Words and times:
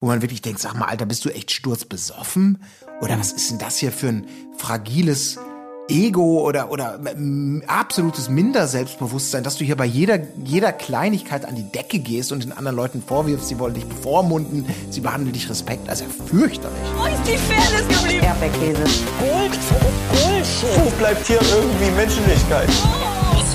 wo 0.00 0.06
man 0.06 0.22
wirklich 0.22 0.40
denkt, 0.40 0.60
sag 0.60 0.74
mal, 0.74 0.86
Alter, 0.86 1.04
bist 1.04 1.24
du 1.24 1.28
echt 1.28 1.50
sturzbesoffen? 1.50 2.62
Oder 3.02 3.18
was 3.18 3.32
ist 3.32 3.50
denn 3.50 3.58
das 3.58 3.76
hier 3.76 3.92
für 3.92 4.08
ein 4.08 4.26
fragiles 4.56 5.38
Ego 5.88 6.46
oder, 6.46 6.70
oder 6.70 7.00
absolutes 7.66 8.28
Minderselbstbewusstsein, 8.28 9.42
dass 9.42 9.56
du 9.56 9.64
hier 9.64 9.76
bei 9.76 9.84
jeder, 9.84 10.20
jeder 10.44 10.72
Kleinigkeit 10.72 11.44
an 11.44 11.56
die 11.56 11.70
Decke 11.70 11.98
gehst 11.98 12.32
und 12.32 12.44
den 12.44 12.52
anderen 12.52 12.76
Leuten 12.76 13.02
vorwirfst, 13.02 13.48
sie 13.48 13.58
wollen 13.58 13.74
dich 13.74 13.84
bevormunden, 13.86 14.64
sie 14.88 15.00
behandeln 15.00 15.32
dich 15.32 15.50
Respekt. 15.50 15.88
Also 15.88 16.04
fürchterlich. 16.04 16.78
Wo 16.96 17.06
ist 17.06 17.26
die 17.26 17.36
Fairness 17.36 17.88
geblieben? 17.88 18.24
Erdbeerkäse. 18.24 18.84
Gold, 19.18 19.58
Bullshit. 20.12 20.84
Wo 20.84 20.90
bleibt 20.98 21.26
hier 21.26 21.40
irgendwie 21.42 21.90
Menschlichkeit? 21.90 22.68
Was 22.68 23.09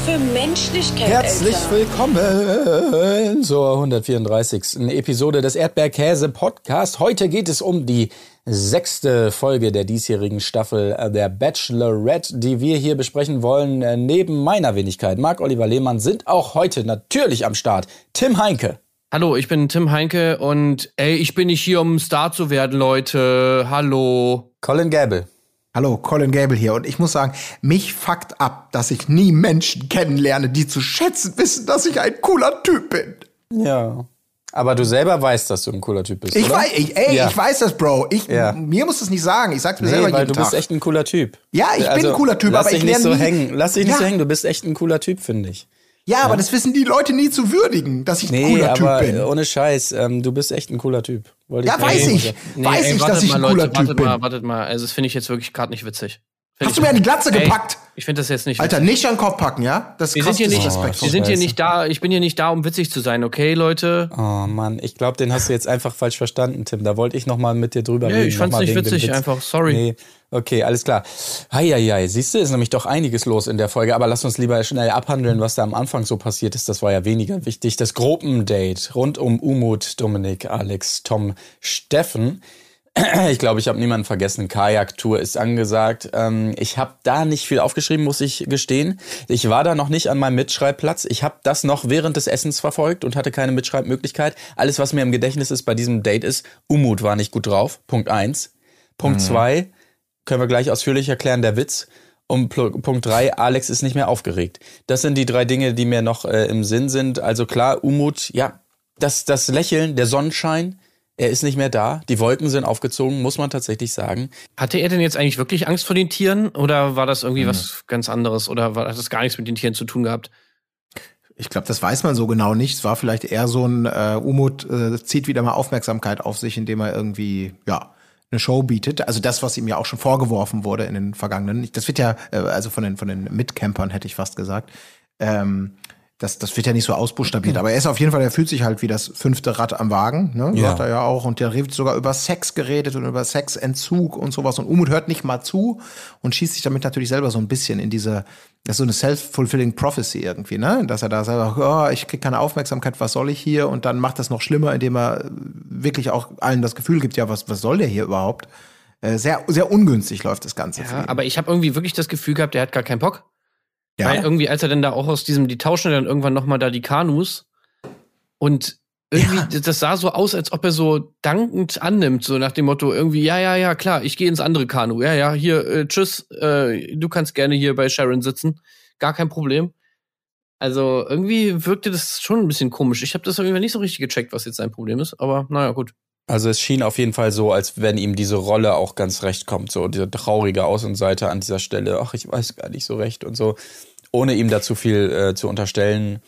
für 0.05 0.19
Menschlichkeit, 0.19 1.07
Herzlich 1.07 1.55
Alter. 1.55 1.71
willkommen 1.71 3.43
zur 3.43 3.73
134. 3.73 4.91
Episode 4.91 5.41
des 5.41 5.55
Erdbeerkäse 5.55 6.29
Podcast. 6.29 6.99
Heute 6.99 7.27
geht 7.27 7.49
es 7.49 7.59
um 7.59 7.87
die 7.87 8.09
sechste 8.45 9.31
Folge 9.31 9.71
der 9.71 9.83
diesjährigen 9.83 10.41
Staffel 10.41 10.95
der 11.11 11.29
Bachelorette, 11.29 12.37
die 12.37 12.59
wir 12.59 12.77
hier 12.77 12.95
besprechen 12.95 13.41
wollen. 13.41 14.05
Neben 14.05 14.43
meiner 14.43 14.75
Wenigkeit, 14.75 15.17
Marc 15.17 15.41
Oliver 15.41 15.65
Lehmann, 15.65 15.99
sind 15.99 16.27
auch 16.27 16.53
heute 16.53 16.83
natürlich 16.83 17.43
am 17.43 17.55
Start 17.55 17.87
Tim 18.13 18.37
Heinke. 18.37 18.77
Hallo, 19.11 19.35
ich 19.35 19.47
bin 19.47 19.69
Tim 19.69 19.89
Heinke 19.89 20.37
und 20.37 20.93
ey, 20.97 21.15
ich 21.15 21.33
bin 21.33 21.47
nicht 21.47 21.63
hier, 21.63 21.81
um 21.81 21.97
Star 21.97 22.31
zu 22.31 22.51
werden, 22.51 22.77
Leute. 22.77 23.65
Hallo. 23.71 24.51
Colin 24.61 24.91
Gable. 24.91 25.25
Hallo, 25.75 25.97
Colin 25.97 26.31
Gable 26.31 26.55
hier. 26.57 26.73
Und 26.73 26.87
ich 26.87 26.99
muss 26.99 27.11
sagen, 27.11 27.33
mich 27.61 27.93
fuckt 27.93 28.39
ab, 28.39 28.69
dass 28.71 28.91
ich 28.91 29.09
nie 29.09 29.33
Menschen 29.33 29.89
kennenlerne, 29.89 30.47
die 30.49 30.65
zu 30.67 30.79
schätzen 30.79 31.33
wissen, 31.35 31.65
dass 31.65 31.85
ich 31.85 31.99
ein 31.99 32.13
cooler 32.21 32.63
Typ 32.63 32.89
bin. 32.89 33.15
Ja. 33.51 34.05
Aber 34.53 34.73
du 34.73 34.85
selber 34.85 35.21
weißt, 35.21 35.49
dass 35.49 35.63
du 35.63 35.73
ein 35.73 35.81
cooler 35.81 36.05
Typ 36.05 36.21
bist. 36.21 36.33
Ich 36.37 36.45
oder? 36.45 36.55
weiß, 36.59 36.71
ich, 36.77 36.95
ey, 36.95 37.13
Ja. 37.17 37.27
ich 37.27 37.35
weiß 37.35 37.59
das, 37.59 37.75
Bro. 37.77 38.07
Ich, 38.09 38.27
Ja. 38.27 38.53
Mir 38.53 38.85
muss 38.85 39.01
es 39.01 39.09
nicht 39.09 39.21
sagen. 39.21 39.51
Ich 39.51 39.61
sag's 39.61 39.81
mir 39.81 39.87
Nee, 39.87 39.95
selber 39.95 40.13
weil 40.13 40.21
jeden 40.21 40.33
du 40.33 40.39
bist 40.39 40.51
Tag. 40.51 40.59
echt 40.59 40.71
ein 40.71 40.79
cooler 40.79 41.03
Typ. 41.03 41.37
Ja, 41.51 41.67
ich 41.77 41.89
bin 41.93 42.05
ein 42.05 42.13
cooler 42.13 42.39
Typ, 42.39 42.53
lass 42.53 42.67
aber 42.67 42.69
dich 42.69 42.79
ich 42.79 42.89
nicht 42.89 43.01
so 43.01 43.13
hängen. 43.13 43.53
Lass 43.53 43.73
dich 43.73 43.83
nicht 43.85 43.91
Ja. 43.95 43.99
so 43.99 44.05
hängen. 44.05 44.17
Du 44.19 44.25
bist 44.25 44.45
echt 44.45 44.63
ein 44.63 44.73
cooler 44.75 45.01
Typ, 45.01 45.19
finde 45.19 45.49
ich. 45.49 45.67
Ja, 46.07 46.23
aber 46.23 46.37
das 46.37 46.51
wissen 46.51 46.73
die 46.73 46.83
Leute 46.83 47.13
nie 47.13 47.29
zu 47.29 47.51
würdigen, 47.51 48.05
dass 48.05 48.23
ich 48.23 48.29
ein 48.29 48.35
Nee, 48.35 48.53
cooler 48.53 48.69
aber 48.71 48.99
Typ 48.99 49.11
bin. 49.13 49.21
ohne 49.23 49.45
Scheiß, 49.45 49.91
ähm, 49.93 50.21
du 50.23 50.31
bist 50.31 50.51
echt 50.51 50.69
ein 50.69 50.77
cooler 50.77 51.01
Typ. 51.03 51.31
Wollte 51.47 51.67
Ja, 51.67 51.77
nur 51.77 51.87
weiß 51.87 52.07
ich. 52.07 52.23
sagen. 52.25 52.35
Weiß 52.65 52.91
ich, 52.91 53.01
dass 53.01 53.23
ich 53.23 53.33
ein 53.33 53.41
cooler 53.41 53.65
Typ 53.65 53.77
wartet 53.77 53.97
bin. 53.97 54.05
mal, 54.05 54.21
wartet 54.21 54.43
mal. 54.43 54.65
Also, 54.65 54.85
das 54.85 54.91
finde 54.91 55.07
ich 55.07 55.13
jetzt 55.13 55.29
wirklich 55.29 55.51
gerade 55.53 55.71
nicht 55.71 55.85
witzig. 55.85 56.21
Find 56.57 56.69
Hast 56.69 56.71
ich- 56.71 56.75
du 56.77 56.81
mir 56.83 56.89
an 56.89 56.95
die 56.95 57.01
Glatze 57.01 57.33
Ey, 57.33 57.41
gepackt? 57.43 57.77
Ich 57.97 58.05
finde 58.05 58.21
das 58.21 58.29
jetzt 58.29 58.45
nicht 58.47 58.61
Alter, 58.61 58.77
witzig. 58.77 58.89
nicht 58.89 59.05
an 59.07 59.13
den 59.13 59.17
Kopf 59.17 59.37
packen, 59.37 59.61
ja? 59.61 59.93
Das 59.97 60.09
ist 60.11 60.15
Wir 60.15 60.23
krass 60.23 60.37
sind 60.37 60.45
hier 60.47 60.55
nicht, 60.55 60.65
disrespektvoll. 60.65 61.07
wir 61.07 61.11
sind 61.11 61.27
hier 61.27 61.37
nicht 61.37 61.59
da, 61.59 61.85
ich 61.85 61.99
bin 62.01 62.11
hier 62.11 62.19
nicht 62.21 62.39
da, 62.39 62.49
um 62.49 62.63
witzig 62.63 62.91
zu 62.91 63.01
sein, 63.01 63.23
okay, 63.25 63.53
Leute? 63.55 64.09
Oh 64.17 64.47
Mann, 64.47 64.79
ich 64.81 64.95
glaube, 64.95 65.17
den 65.17 65.33
hast 65.33 65.49
du 65.49 65.53
jetzt 65.53 65.67
einfach 65.67 65.93
falsch 65.93 66.17
verstanden, 66.17 66.63
Tim. 66.63 66.83
Da 66.85 66.95
wollte 66.95 67.17
ich 67.17 67.25
noch 67.25 67.37
mal 67.37 67.55
mit 67.55 67.73
dir 67.75 67.83
drüber 67.83 68.07
Nee, 68.07 68.13
reden. 68.13 68.27
ich 68.29 68.37
fand's 68.37 68.57
nicht 68.59 68.73
witzig, 68.75 69.03
Witz. 69.07 69.11
einfach, 69.15 69.41
sorry. 69.41 69.73
Nee, 69.73 69.95
okay, 70.31 70.63
alles 70.63 70.83
klar. 70.83 71.03
Heieiei, 71.51 72.07
siehst 72.07 72.33
du, 72.33 72.39
ist 72.39 72.51
nämlich 72.51 72.69
doch 72.69 72.85
einiges 72.85 73.25
los 73.25 73.47
in 73.47 73.57
der 73.57 73.69
Folge. 73.69 73.95
Aber 73.95 74.07
lass 74.07 74.25
uns 74.25 74.37
lieber 74.37 74.63
schnell 74.63 74.89
abhandeln, 74.89 75.39
was 75.39 75.55
da 75.55 75.63
am 75.63 75.73
Anfang 75.73 76.05
so 76.05 76.17
passiert 76.17 76.55
ist. 76.55 76.69
Das 76.69 76.81
war 76.81 76.91
ja 76.91 77.05
weniger 77.05 77.45
wichtig. 77.45 77.75
Das 77.77 77.93
Gruppendate 77.93 78.93
rund 78.93 79.17
um 79.17 79.39
Umut, 79.39 79.99
Dominik, 79.99 80.49
Alex, 80.49 81.03
Tom, 81.03 81.35
Steffen. 81.59 82.41
Ich 83.29 83.39
glaube, 83.39 83.59
ich 83.59 83.67
habe 83.67 83.77
niemanden 83.77 84.05
vergessen. 84.05 84.47
Kajak-Tour 84.47 85.19
ist 85.19 85.37
angesagt. 85.37 86.09
Ähm, 86.13 86.53
ich 86.57 86.77
habe 86.77 86.93
da 87.03 87.25
nicht 87.25 87.45
viel 87.45 87.59
aufgeschrieben, 87.59 88.05
muss 88.05 88.21
ich 88.21 88.45
gestehen. 88.47 88.99
Ich 89.27 89.49
war 89.49 89.63
da 89.63 89.75
noch 89.75 89.89
nicht 89.89 90.09
an 90.09 90.17
meinem 90.17 90.35
Mitschreibplatz. 90.35 91.05
Ich 91.05 91.23
habe 91.23 91.35
das 91.43 91.63
noch 91.63 91.89
während 91.89 92.15
des 92.15 92.27
Essens 92.27 92.61
verfolgt 92.61 93.03
und 93.03 93.15
hatte 93.15 93.31
keine 93.31 93.51
Mitschreibmöglichkeit. 93.51 94.35
Alles, 94.55 94.79
was 94.79 94.93
mir 94.93 95.01
im 95.01 95.11
Gedächtnis 95.11 95.51
ist 95.51 95.63
bei 95.63 95.75
diesem 95.75 96.03
Date 96.03 96.23
ist, 96.23 96.45
Umut 96.67 97.01
war 97.01 97.15
nicht 97.15 97.31
gut 97.31 97.47
drauf. 97.47 97.81
Punkt 97.85 98.09
eins. 98.09 98.53
Punkt 98.97 99.19
zwei, 99.19 99.71
können 100.25 100.41
wir 100.41 100.47
gleich 100.47 100.71
ausführlich 100.71 101.09
erklären, 101.09 101.41
der 101.41 101.55
Witz. 101.55 101.87
Und 102.27 102.49
Punkt 102.49 103.05
drei, 103.05 103.35
Alex 103.37 103.69
ist 103.69 103.83
nicht 103.83 103.93
mehr 103.93 104.07
aufgeregt. 104.07 104.59
Das 104.87 105.03
sind 105.03 105.15
die 105.15 105.27
drei 105.27 105.45
Dinge, 105.45 105.75
die 105.75 105.85
mir 105.85 106.01
noch 106.01 106.25
äh, 106.25 106.45
im 106.47 106.63
Sinn 106.63 106.89
sind. 106.89 107.19
Also 107.19 107.45
klar, 107.45 107.83
Umut, 107.83 108.31
ja, 108.33 108.61
das, 108.97 109.25
das 109.25 109.47
Lächeln, 109.47 109.95
der 109.95 110.07
Sonnenschein, 110.07 110.79
er 111.17 111.29
ist 111.29 111.43
nicht 111.43 111.55
mehr 111.55 111.69
da. 111.69 112.01
Die 112.09 112.19
Wolken 112.19 112.49
sind 112.49 112.63
aufgezogen, 112.65 113.21
muss 113.21 113.37
man 113.37 113.49
tatsächlich 113.49 113.93
sagen. 113.93 114.31
Hatte 114.57 114.79
er 114.79 114.89
denn 114.89 115.01
jetzt 115.01 115.15
eigentlich 115.17 115.37
wirklich 115.37 115.67
Angst 115.67 115.85
vor 115.85 115.95
den 115.95 116.09
Tieren 116.09 116.49
oder 116.49 116.95
war 116.95 117.05
das 117.05 117.23
irgendwie 117.23 117.43
Mhm. 117.43 117.49
was 117.49 117.83
ganz 117.87 118.09
anderes 118.09 118.49
oder 118.49 118.75
war, 118.75 118.87
hat 118.89 118.97
das 118.97 119.09
gar 119.09 119.21
nichts 119.21 119.37
mit 119.37 119.47
den 119.47 119.55
Tieren 119.55 119.75
zu 119.75 119.85
tun 119.85 120.03
gehabt? 120.03 120.31
Ich 121.37 121.49
glaube, 121.49 121.67
das 121.67 121.81
weiß 121.81 122.03
man 122.03 122.15
so 122.15 122.27
genau 122.27 122.55
nicht. 122.55 122.75
Es 122.75 122.83
war 122.83 122.95
vielleicht 122.95 123.25
eher 123.25 123.47
so 123.47 123.67
ein 123.67 123.85
äh, 123.85 124.19
Umut 124.21 124.69
äh, 124.69 125.01
zieht 125.03 125.27
wieder 125.27 125.41
mal 125.41 125.51
Aufmerksamkeit 125.53 126.21
auf 126.21 126.37
sich, 126.37 126.57
indem 126.57 126.79
er 126.79 126.93
irgendwie 126.95 127.53
ja 127.67 127.93
eine 128.31 128.39
Show 128.39 128.63
bietet. 128.63 129.07
Also 129.07 129.19
das, 129.19 129.43
was 129.43 129.57
ihm 129.57 129.67
ja 129.67 129.77
auch 129.77 129.85
schon 129.85 129.99
vorgeworfen 129.99 130.63
wurde 130.63 130.85
in 130.85 130.93
den 130.93 131.13
vergangenen. 131.13 131.69
Das 131.73 131.87
wird 131.87 131.99
ja 131.99 132.15
äh, 132.31 132.37
also 132.37 132.69
von 132.69 132.83
den 132.83 132.97
von 132.97 133.07
den 133.07 133.23
Mitcampern 133.35 133.89
hätte 133.89 134.07
ich 134.07 134.15
fast 134.15 134.35
gesagt. 134.35 134.71
Ähm, 135.19 135.77
das, 136.17 136.39
das 136.39 136.55
wird 136.55 136.65
ja 136.65 136.71
nicht 136.71 136.85
so 136.85 136.93
ausbuchstabiert, 136.93 137.57
aber 137.57 137.71
er 137.71 137.77
ist 137.77 137.87
auf 137.87 137.99
jeden 137.99 138.13
Fall, 138.13 138.21
er 138.21 138.31
fühlt 138.31 138.47
sich 138.47 138.63
halt 138.63 138.81
wie 138.81 138.87
das 138.87 139.11
fünfte 139.13 139.59
Rad 139.59 139.77
am 139.77 139.89
Wagen, 139.89 140.31
ne? 140.33 140.53
Ja. 140.55 140.69
Sagt 140.69 140.79
er 140.79 140.87
ja 140.87 141.01
auch. 141.01 141.25
Und 141.25 141.41
der 141.41 141.53
redet 141.53 141.73
sogar 141.73 141.95
über 141.97 142.13
Sex 142.13 142.53
geredet 142.53 142.95
und 142.95 143.03
über 143.03 143.25
Sexentzug 143.25 144.15
und 144.15 144.31
sowas. 144.31 144.57
Und 144.57 144.65
Umut 144.65 144.87
hört 144.87 145.09
nicht 145.09 145.25
mal 145.25 145.41
zu 145.41 145.81
und 146.21 146.33
schießt 146.33 146.53
sich 146.53 146.63
damit 146.63 146.85
natürlich 146.85 147.09
selber 147.09 147.31
so 147.31 147.37
ein 147.37 147.49
bisschen 147.49 147.79
in 147.79 147.89
diese, 147.89 148.23
das 148.63 148.75
ist 148.75 148.77
so 148.77 148.83
eine 148.83 148.93
self-fulfilling 148.93 149.75
prophecy 149.75 150.19
irgendwie, 150.19 150.57
ne? 150.57 150.85
Dass 150.87 151.01
er 151.01 151.09
da 151.09 151.25
sagt, 151.25 151.57
oh, 151.57 151.89
ich 151.91 152.07
krieg 152.07 152.21
keine 152.21 152.39
Aufmerksamkeit, 152.39 153.01
was 153.01 153.11
soll 153.11 153.29
ich 153.29 153.41
hier? 153.41 153.67
Und 153.67 153.83
dann 153.83 153.99
macht 153.99 154.17
das 154.17 154.29
noch 154.29 154.41
schlimmer, 154.41 154.73
indem 154.73 154.95
er 154.95 155.29
wirklich 155.31 156.11
auch 156.11 156.29
allen 156.39 156.61
das 156.61 156.75
Gefühl 156.75 157.01
gibt, 157.01 157.17
ja, 157.17 157.27
was, 157.27 157.49
was 157.49 157.59
soll 157.59 157.79
der 157.79 157.87
hier 157.87 158.05
überhaupt? 158.05 158.47
Äh, 159.01 159.17
sehr, 159.17 159.43
sehr 159.47 159.69
ungünstig 159.69 160.23
läuft 160.23 160.45
das 160.45 160.55
Ganze. 160.55 160.83
Ja, 160.83 161.09
aber 161.09 161.25
ich 161.25 161.37
habe 161.37 161.51
irgendwie 161.51 161.75
wirklich 161.75 161.93
das 161.93 162.07
Gefühl 162.07 162.35
gehabt, 162.35 162.53
der 162.53 162.61
hat 162.61 162.71
gar 162.71 162.83
keinen 162.83 162.99
Bock. 162.99 163.25
Ja. 163.99 164.09
Weil 164.09 164.23
irgendwie, 164.23 164.49
als 164.49 164.63
er 164.63 164.69
dann 164.69 164.81
da 164.81 164.91
auch 164.91 165.07
aus 165.07 165.23
diesem, 165.23 165.47
die 165.47 165.57
tauschen 165.57 165.91
dann 165.91 166.05
irgendwann 166.05 166.33
nochmal 166.33 166.59
da 166.59 166.69
die 166.69 166.81
Kanus 166.81 167.45
und 168.37 168.77
irgendwie, 169.11 169.37
Ja. 169.55 169.59
das- 169.61 169.79
sah 169.79 169.95
so 169.97 170.11
aus, 170.11 170.33
als 170.35 170.51
ob 170.51 170.65
er 170.65 170.71
so 170.71 171.13
dankend 171.21 171.81
annimmt, 171.81 172.23
so 172.23 172.37
nach 172.37 172.51
dem 172.51 172.65
Motto, 172.65 172.91
irgendwie, 172.91 173.21
ja, 173.23 173.39
ja, 173.39 173.55
ja, 173.55 173.75
klar, 173.75 174.03
ich 174.03 174.17
gehe 174.17 174.27
ins 174.27 174.39
andere 174.39 174.67
Kanu. 174.67 175.01
Ja, 175.01 175.13
ja, 175.13 175.33
hier, 175.33 175.65
äh, 175.65 175.87
tschüss, 175.87 176.29
äh, 176.31 176.95
du 176.95 177.07
kannst 177.07 177.35
gerne 177.35 177.55
hier 177.55 177.75
bei 177.75 177.87
Sharon 177.87 178.21
sitzen. 178.21 178.59
Gar 178.99 179.13
kein 179.13 179.29
Problem. 179.29 179.73
Also 180.59 181.05
irgendwie 181.07 181.65
wirkte 181.65 181.91
das 181.91 182.21
schon 182.21 182.39
ein 182.39 182.47
bisschen 182.47 182.69
komisch. 182.71 183.03
Ich 183.03 183.13
habe 183.13 183.23
das 183.25 183.37
irgendwie 183.39 183.59
nicht 183.59 183.73
so 183.73 183.79
richtig 183.79 183.99
gecheckt, 183.99 184.33
was 184.33 184.45
jetzt 184.45 184.55
sein 184.55 184.71
Problem 184.71 184.99
ist, 184.99 185.13
aber 185.19 185.45
naja, 185.49 185.71
gut. 185.71 185.91
Also 186.27 186.49
es 186.49 186.59
schien 186.59 186.81
auf 186.81 186.97
jeden 186.97 187.13
Fall 187.13 187.31
so, 187.31 187.51
als 187.51 187.79
wenn 187.79 187.97
ihm 187.97 188.15
diese 188.15 188.35
Rolle 188.37 188.73
auch 188.73 188.95
ganz 188.95 189.21
recht 189.21 189.45
kommt. 189.45 189.71
So 189.71 189.87
dieser 189.87 190.09
traurige 190.09 190.65
Außenseiter 190.65 191.29
an 191.29 191.39
dieser 191.39 191.59
Stelle. 191.59 191.99
Ach, 192.01 192.13
ich 192.13 192.31
weiß 192.31 192.55
gar 192.55 192.69
nicht 192.69 192.85
so 192.85 192.95
recht 192.95 193.23
und 193.23 193.37
so. 193.37 193.55
Ohne 194.11 194.33
ihm 194.33 194.49
da 194.49 194.61
zu 194.61 194.73
viel 194.75 195.11
äh, 195.11 195.35
zu 195.35 195.47
unterstellen. 195.47 196.19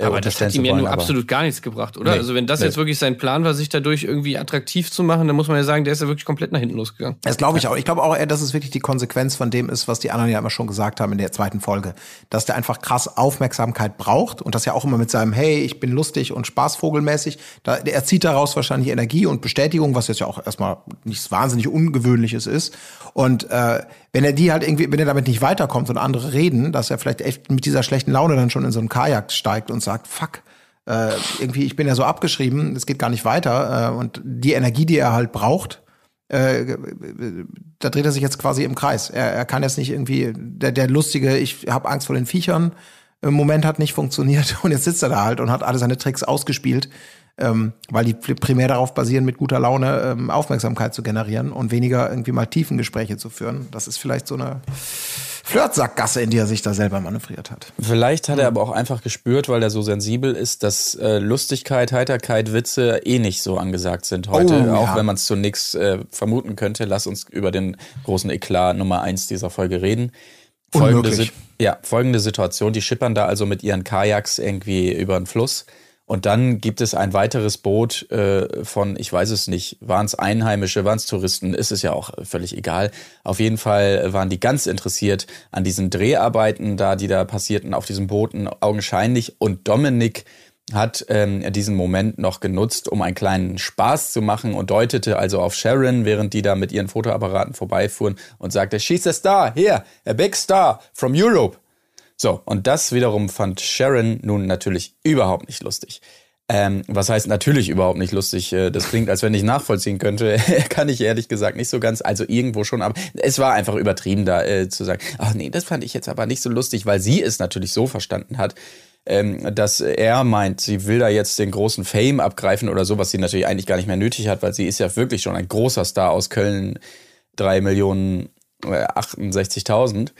Aber 0.00 0.20
das 0.20 0.40
hat 0.40 0.52
ihm 0.54 0.64
ja 0.64 0.74
nur 0.74 0.90
absolut 0.90 1.28
gar 1.28 1.42
nichts 1.42 1.62
gebracht, 1.62 1.96
oder? 1.96 2.12
Nee, 2.12 2.18
also 2.18 2.34
wenn 2.34 2.48
das 2.48 2.58
nee. 2.58 2.66
jetzt 2.66 2.76
wirklich 2.76 2.98
sein 2.98 3.16
Plan 3.16 3.44
war, 3.44 3.54
sich 3.54 3.68
dadurch 3.68 4.02
irgendwie 4.02 4.36
attraktiv 4.36 4.90
zu 4.90 5.04
machen, 5.04 5.28
dann 5.28 5.36
muss 5.36 5.46
man 5.46 5.56
ja 5.56 5.62
sagen, 5.62 5.84
der 5.84 5.92
ist 5.92 6.00
ja 6.00 6.08
wirklich 6.08 6.24
komplett 6.24 6.50
nach 6.50 6.58
hinten 6.58 6.74
losgegangen. 6.74 7.16
Das 7.22 7.36
glaube 7.36 7.58
ich 7.58 7.68
auch. 7.68 7.76
Ich 7.76 7.84
glaube 7.84 8.02
auch 8.02 8.16
eher, 8.16 8.26
dass 8.26 8.40
es 8.40 8.52
wirklich 8.54 8.72
die 8.72 8.80
Konsequenz 8.80 9.36
von 9.36 9.52
dem 9.52 9.70
ist, 9.70 9.86
was 9.86 10.00
die 10.00 10.10
anderen 10.10 10.32
ja 10.32 10.40
immer 10.40 10.50
schon 10.50 10.66
gesagt 10.66 11.00
haben 11.00 11.12
in 11.12 11.18
der 11.18 11.30
zweiten 11.30 11.60
Folge. 11.60 11.94
Dass 12.28 12.44
der 12.44 12.56
einfach 12.56 12.80
krass 12.80 13.16
Aufmerksamkeit 13.16 13.96
braucht 13.96 14.42
und 14.42 14.56
das 14.56 14.64
ja 14.64 14.72
auch 14.72 14.84
immer 14.84 14.98
mit 14.98 15.12
seinem 15.12 15.32
Hey, 15.32 15.60
ich 15.60 15.78
bin 15.78 15.92
lustig 15.92 16.32
und 16.32 16.44
spaßvogelmäßig. 16.48 17.38
Da, 17.62 17.76
er 17.76 18.04
zieht 18.04 18.24
daraus 18.24 18.56
wahrscheinlich 18.56 18.90
Energie 18.90 19.26
und 19.26 19.42
Bestätigung, 19.42 19.94
was 19.94 20.08
jetzt 20.08 20.18
ja 20.18 20.26
auch 20.26 20.44
erstmal 20.44 20.78
nichts 21.04 21.30
wahnsinnig 21.30 21.68
Ungewöhnliches 21.68 22.48
ist. 22.48 22.76
Und 23.12 23.48
äh, 23.48 23.82
wenn 24.14 24.22
er 24.22 24.32
die 24.32 24.52
halt 24.52 24.62
irgendwie, 24.62 24.90
wenn 24.90 25.00
er 25.00 25.06
damit 25.06 25.26
nicht 25.26 25.42
weiterkommt 25.42 25.90
und 25.90 25.98
andere 25.98 26.32
reden, 26.32 26.70
dass 26.70 26.88
er 26.88 26.98
vielleicht 26.98 27.20
echt 27.20 27.50
mit 27.50 27.64
dieser 27.66 27.82
schlechten 27.82 28.12
Laune 28.12 28.36
dann 28.36 28.48
schon 28.48 28.64
in 28.64 28.70
so 28.70 28.78
einen 28.78 28.88
Kajak 28.88 29.32
steigt 29.32 29.72
und 29.72 29.82
sagt, 29.82 30.06
fuck, 30.06 30.42
äh, 30.86 31.10
irgendwie, 31.40 31.64
ich 31.64 31.74
bin 31.74 31.88
ja 31.88 31.96
so 31.96 32.04
abgeschrieben, 32.04 32.76
es 32.76 32.86
geht 32.86 33.00
gar 33.00 33.10
nicht 33.10 33.24
weiter. 33.24 33.90
Äh, 33.90 33.96
und 33.96 34.20
die 34.22 34.52
Energie, 34.52 34.86
die 34.86 34.98
er 34.98 35.12
halt 35.12 35.32
braucht, 35.32 35.82
äh, 36.28 36.76
da 37.80 37.90
dreht 37.90 38.04
er 38.04 38.12
sich 38.12 38.22
jetzt 38.22 38.38
quasi 38.38 38.62
im 38.62 38.76
Kreis. 38.76 39.10
Er, 39.10 39.32
er 39.32 39.44
kann 39.46 39.64
jetzt 39.64 39.78
nicht 39.78 39.90
irgendwie, 39.90 40.32
der, 40.36 40.70
der 40.70 40.88
lustige, 40.88 41.36
ich 41.36 41.66
habe 41.68 41.88
Angst 41.88 42.06
vor 42.06 42.14
den 42.14 42.26
Viechern, 42.26 42.70
im 43.20 43.34
Moment 43.34 43.64
hat 43.64 43.80
nicht 43.80 43.94
funktioniert 43.94 44.58
und 44.62 44.70
jetzt 44.70 44.84
sitzt 44.84 45.02
er 45.02 45.08
da 45.08 45.24
halt 45.24 45.40
und 45.40 45.50
hat 45.50 45.64
alle 45.64 45.78
seine 45.78 45.98
Tricks 45.98 46.22
ausgespielt, 46.22 46.88
ähm, 47.36 47.72
weil 47.90 48.04
die 48.04 48.14
primär 48.14 48.68
darauf 48.68 48.94
basieren, 48.94 49.24
mit 49.24 49.38
guter 49.38 49.58
Laune 49.58 50.00
ähm, 50.02 50.30
Aufmerksamkeit 50.30 50.94
zu 50.94 51.02
generieren 51.02 51.50
und 51.50 51.72
weniger 51.72 52.08
irgendwie 52.08 52.32
mal 52.32 52.46
tiefen 52.46 52.78
Gespräche 52.78 53.16
zu 53.16 53.28
führen. 53.28 53.66
Das 53.72 53.88
ist 53.88 53.98
vielleicht 53.98 54.28
so 54.28 54.36
eine 54.36 54.60
Flirtsackgasse, 55.46 56.22
in 56.22 56.30
die 56.30 56.38
er 56.38 56.46
sich 56.46 56.62
da 56.62 56.74
selber 56.74 57.00
manövriert 57.00 57.50
hat. 57.50 57.72
Vielleicht 57.78 58.28
hat 58.28 58.38
er 58.38 58.46
aber 58.46 58.62
auch 58.62 58.70
einfach 58.70 59.02
gespürt, 59.02 59.48
weil 59.48 59.62
er 59.62 59.70
so 59.70 59.82
sensibel 59.82 60.34
ist, 60.34 60.62
dass 60.62 60.94
äh, 60.94 61.18
Lustigkeit, 61.18 61.92
Heiterkeit, 61.92 62.52
Witze 62.52 63.02
eh 63.04 63.18
nicht 63.18 63.42
so 63.42 63.58
angesagt 63.58 64.06
sind 64.06 64.28
heute. 64.28 64.54
Oh, 64.54 64.66
ja. 64.66 64.74
Auch 64.76 64.96
wenn 64.96 65.04
man 65.04 65.16
es 65.16 65.26
zunächst 65.26 65.74
äh, 65.74 65.98
vermuten 66.10 66.56
könnte. 66.56 66.84
Lass 66.84 67.06
uns 67.06 67.24
über 67.28 67.50
den 67.50 67.76
großen 68.04 68.30
Eklat 68.30 68.76
Nummer 68.76 69.02
eins 69.02 69.26
dieser 69.26 69.50
Folge 69.50 69.82
reden. 69.82 70.12
Folgende, 70.72 71.10
Unmöglich. 71.10 71.32
Ja, 71.60 71.78
folgende 71.82 72.20
Situation. 72.20 72.72
Die 72.72 72.82
schippern 72.82 73.14
da 73.14 73.26
also 73.26 73.44
mit 73.44 73.62
ihren 73.62 73.84
Kajaks 73.84 74.38
irgendwie 74.38 74.92
über 74.92 75.18
den 75.18 75.26
Fluss. 75.26 75.66
Und 76.06 76.26
dann 76.26 76.58
gibt 76.58 76.82
es 76.82 76.94
ein 76.94 77.14
weiteres 77.14 77.56
Boot 77.56 78.10
äh, 78.10 78.64
von, 78.64 78.96
ich 78.98 79.10
weiß 79.10 79.30
es 79.30 79.48
nicht, 79.48 79.78
waren 79.80 80.04
es 80.04 80.14
Einheimische, 80.14 80.84
waren 80.84 80.98
es 80.98 81.06
Touristen, 81.06 81.54
ist 81.54 81.72
es 81.72 81.80
ja 81.80 81.92
auch 81.92 82.10
völlig 82.24 82.56
egal. 82.56 82.90
Auf 83.22 83.40
jeden 83.40 83.56
Fall 83.56 84.12
waren 84.12 84.28
die 84.28 84.40
ganz 84.40 84.66
interessiert 84.66 85.26
an 85.50 85.64
diesen 85.64 85.88
Dreharbeiten 85.88 86.76
da, 86.76 86.96
die 86.96 87.08
da 87.08 87.24
passierten 87.24 87.72
auf 87.72 87.86
diesen 87.86 88.06
Booten, 88.06 88.48
augenscheinlich. 88.48 89.40
Und 89.40 89.66
Dominik 89.66 90.26
hat 90.72 91.06
ähm, 91.08 91.52
diesen 91.52 91.74
Moment 91.74 92.18
noch 92.18 92.40
genutzt, 92.40 92.88
um 92.88 93.02
einen 93.02 93.14
kleinen 93.14 93.58
Spaß 93.58 94.12
zu 94.12 94.22
machen 94.22 94.54
und 94.54 94.70
deutete 94.70 95.18
also 95.18 95.40
auf 95.40 95.54
Sharon, 95.54 96.04
während 96.04 96.32
die 96.32 96.42
da 96.42 96.54
mit 96.54 96.72
ihren 96.72 96.88
Fotoapparaten 96.88 97.54
vorbeifuhren 97.54 98.16
und 98.38 98.52
sagte, 98.52 98.80
she's 98.80 99.06
a 99.06 99.12
star, 99.12 99.54
here, 99.54 99.84
a 100.06 100.12
big 100.12 100.36
star 100.36 100.80
from 100.92 101.12
Europe. 101.14 101.58
So, 102.16 102.40
und 102.44 102.66
das 102.66 102.92
wiederum 102.92 103.28
fand 103.28 103.60
Sharon 103.60 104.20
nun 104.22 104.46
natürlich 104.46 104.96
überhaupt 105.02 105.48
nicht 105.48 105.62
lustig. 105.62 106.00
Ähm, 106.46 106.82
was 106.88 107.08
heißt 107.08 107.26
natürlich 107.26 107.70
überhaupt 107.70 107.98
nicht 107.98 108.12
lustig? 108.12 108.52
Äh, 108.52 108.70
das 108.70 108.90
klingt, 108.90 109.08
als 109.08 109.22
wenn 109.22 109.32
ich 109.32 109.42
nachvollziehen 109.42 109.98
könnte. 109.98 110.36
Kann 110.68 110.90
ich 110.90 111.00
ehrlich 111.00 111.28
gesagt 111.28 111.56
nicht 111.56 111.70
so 111.70 111.80
ganz. 111.80 112.02
Also 112.02 112.24
irgendwo 112.28 112.64
schon, 112.64 112.82
aber 112.82 112.94
es 113.14 113.38
war 113.38 113.54
einfach 113.54 113.74
übertrieben, 113.74 114.26
da 114.26 114.44
äh, 114.44 114.68
zu 114.68 114.84
sagen, 114.84 115.02
ach 115.18 115.32
nee, 115.32 115.48
das 115.48 115.64
fand 115.64 115.84
ich 115.84 115.94
jetzt 115.94 116.08
aber 116.08 116.26
nicht 116.26 116.42
so 116.42 116.50
lustig, 116.50 116.84
weil 116.84 117.00
sie 117.00 117.22
es 117.22 117.38
natürlich 117.38 117.72
so 117.72 117.86
verstanden 117.86 118.36
hat, 118.36 118.54
ähm, 119.06 119.54
dass 119.54 119.80
er 119.80 120.22
meint, 120.24 120.60
sie 120.60 120.86
will 120.86 120.98
da 120.98 121.08
jetzt 121.08 121.38
den 121.38 121.50
großen 121.50 121.84
Fame 121.84 122.20
abgreifen 122.20 122.68
oder 122.68 122.84
so, 122.84 122.98
was 122.98 123.10
sie 123.10 123.18
natürlich 123.18 123.46
eigentlich 123.46 123.66
gar 123.66 123.76
nicht 123.76 123.86
mehr 123.86 123.96
nötig 123.96 124.28
hat, 124.28 124.42
weil 124.42 124.52
sie 124.52 124.66
ist 124.66 124.78
ja 124.78 124.94
wirklich 124.96 125.22
schon 125.22 125.36
ein 125.36 125.48
großer 125.48 125.84
Star 125.86 126.10
aus 126.10 126.28
Köln, 126.28 126.78
drei 127.36 127.62
Millionen 127.62 128.28
äh, 128.64 128.84
68.000. 128.84 130.10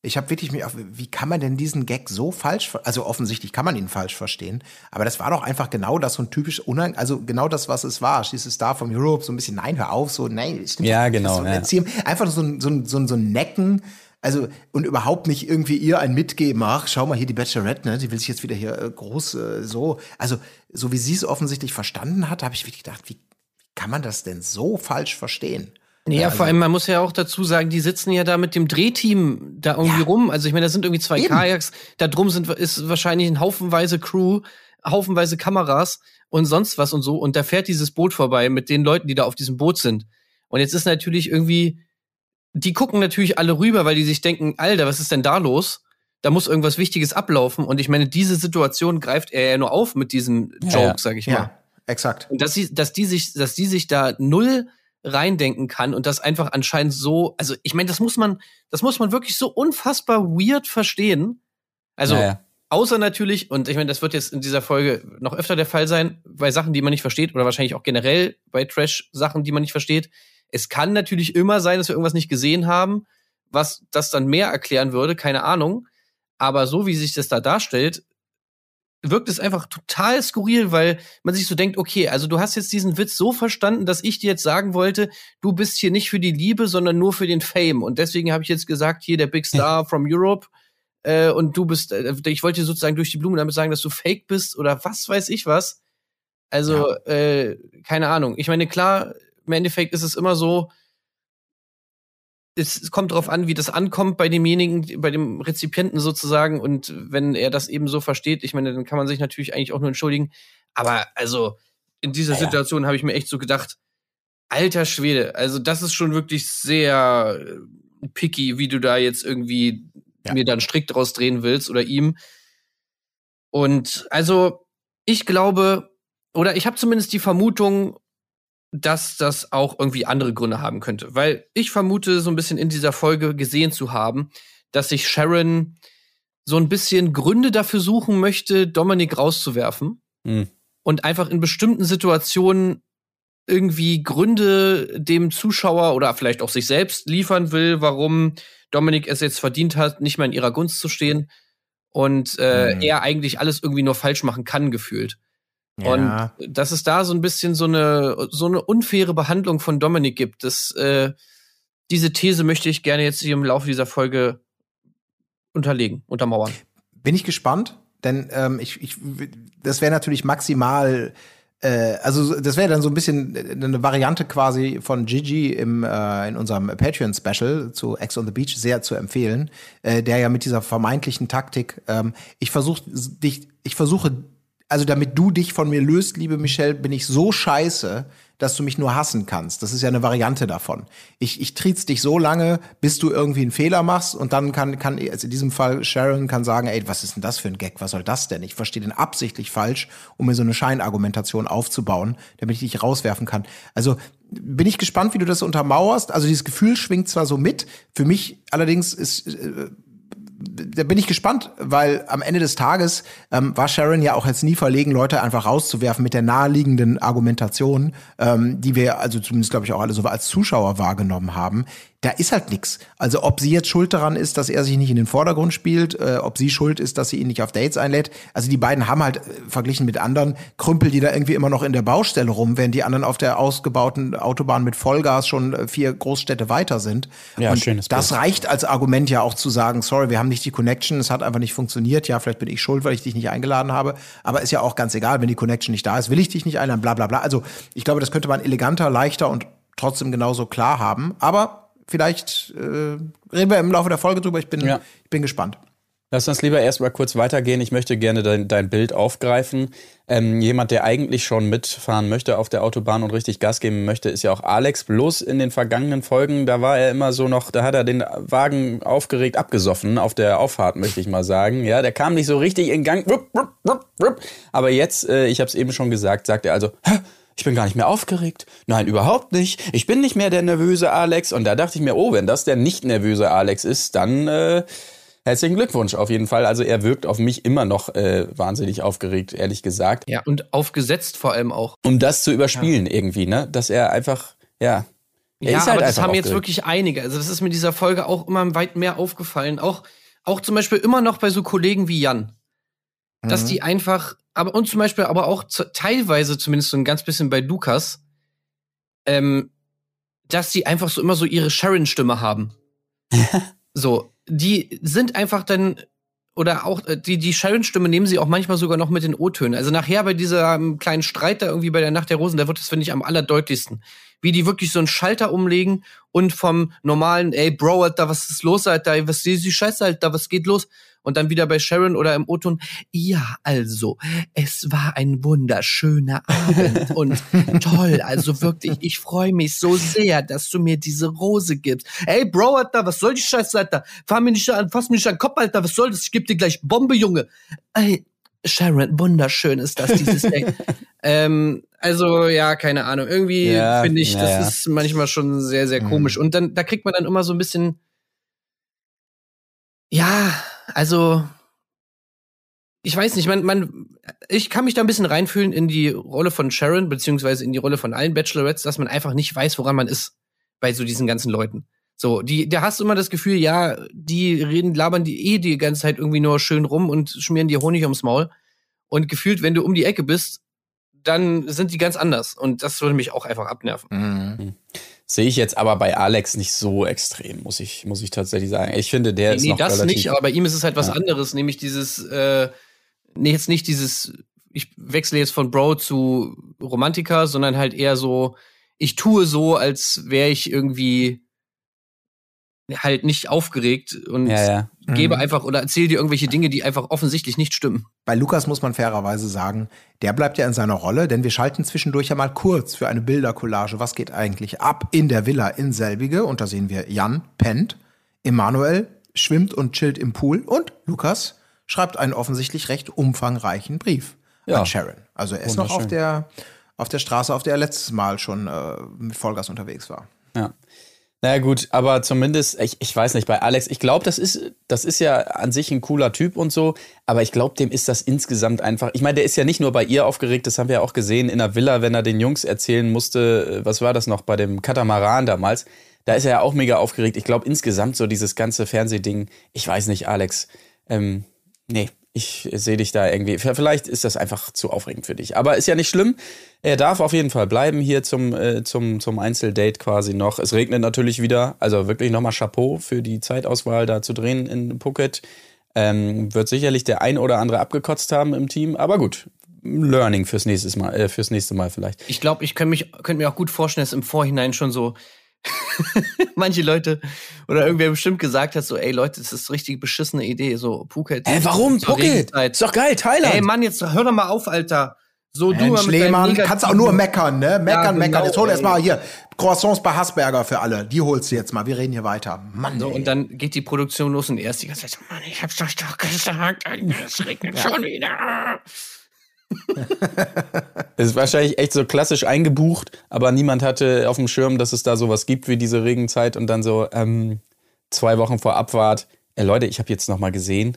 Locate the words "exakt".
51.86-52.28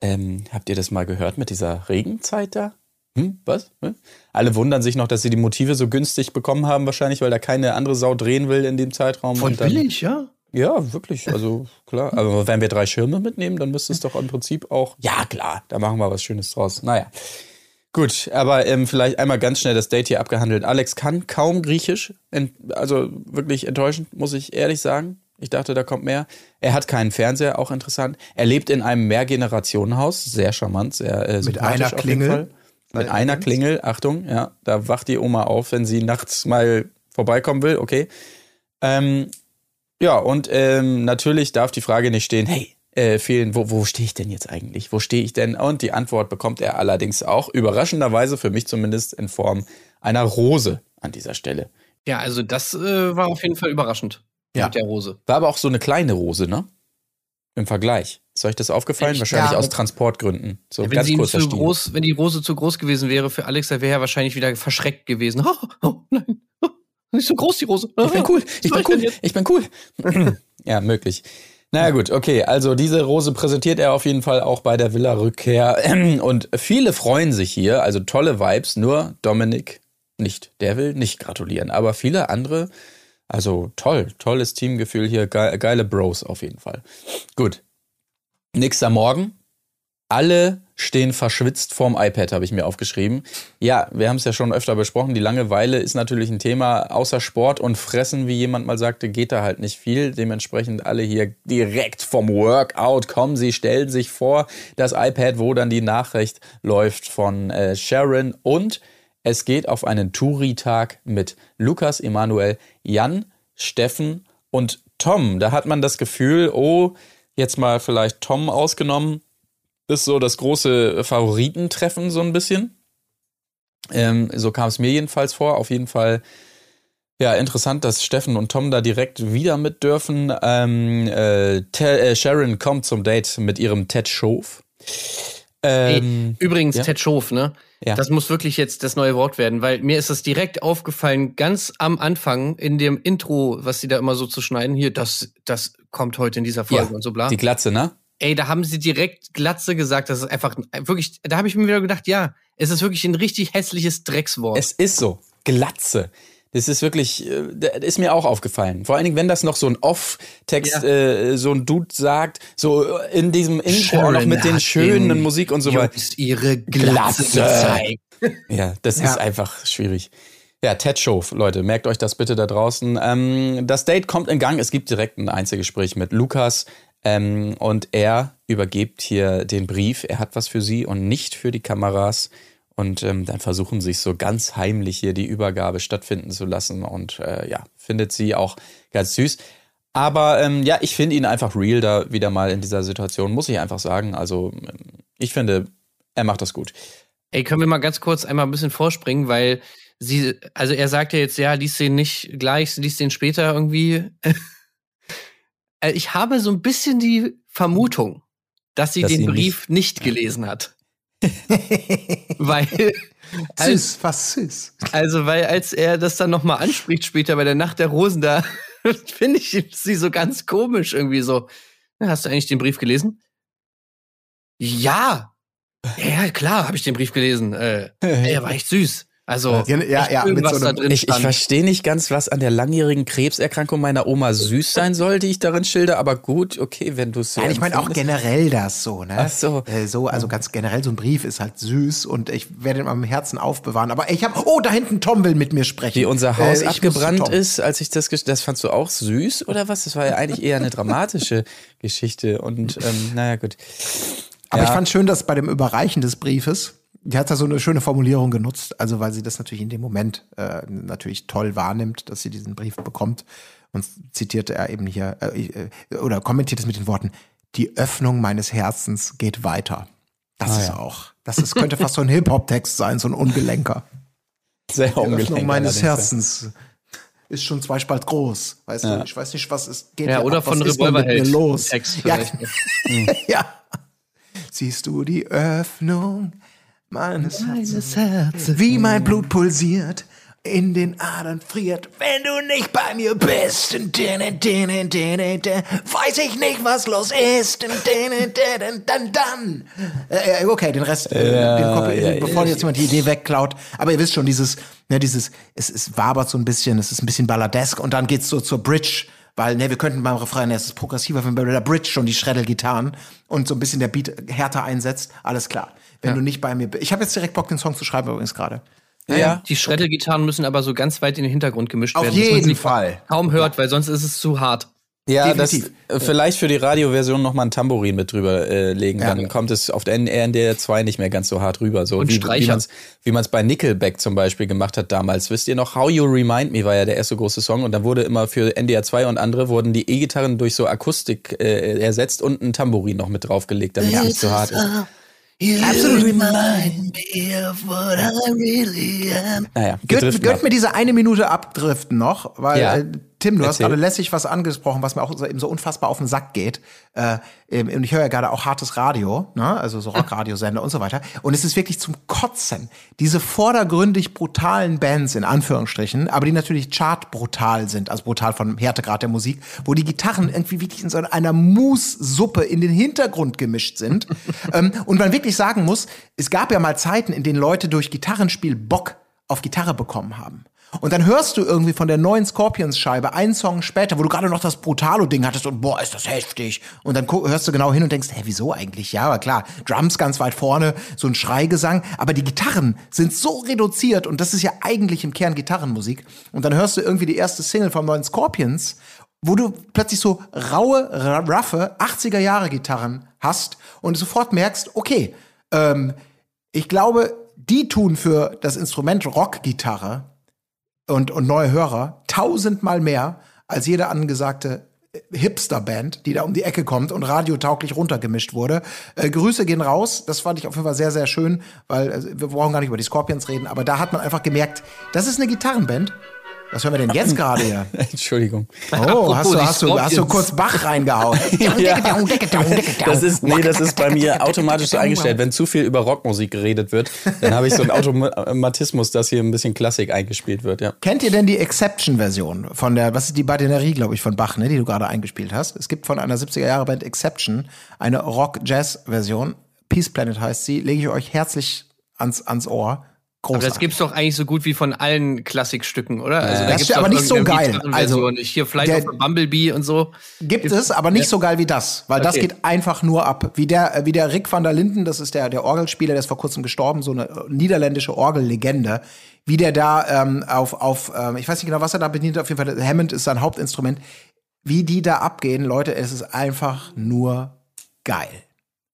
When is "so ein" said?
122.10-122.32, 159.56-159.76, 161.36-161.66, 206.40-206.62, 240.84-240.96, 271.94-272.08, 272.98-273.14, 306.28-306.44, 313.48-313.58, 390.96-391.14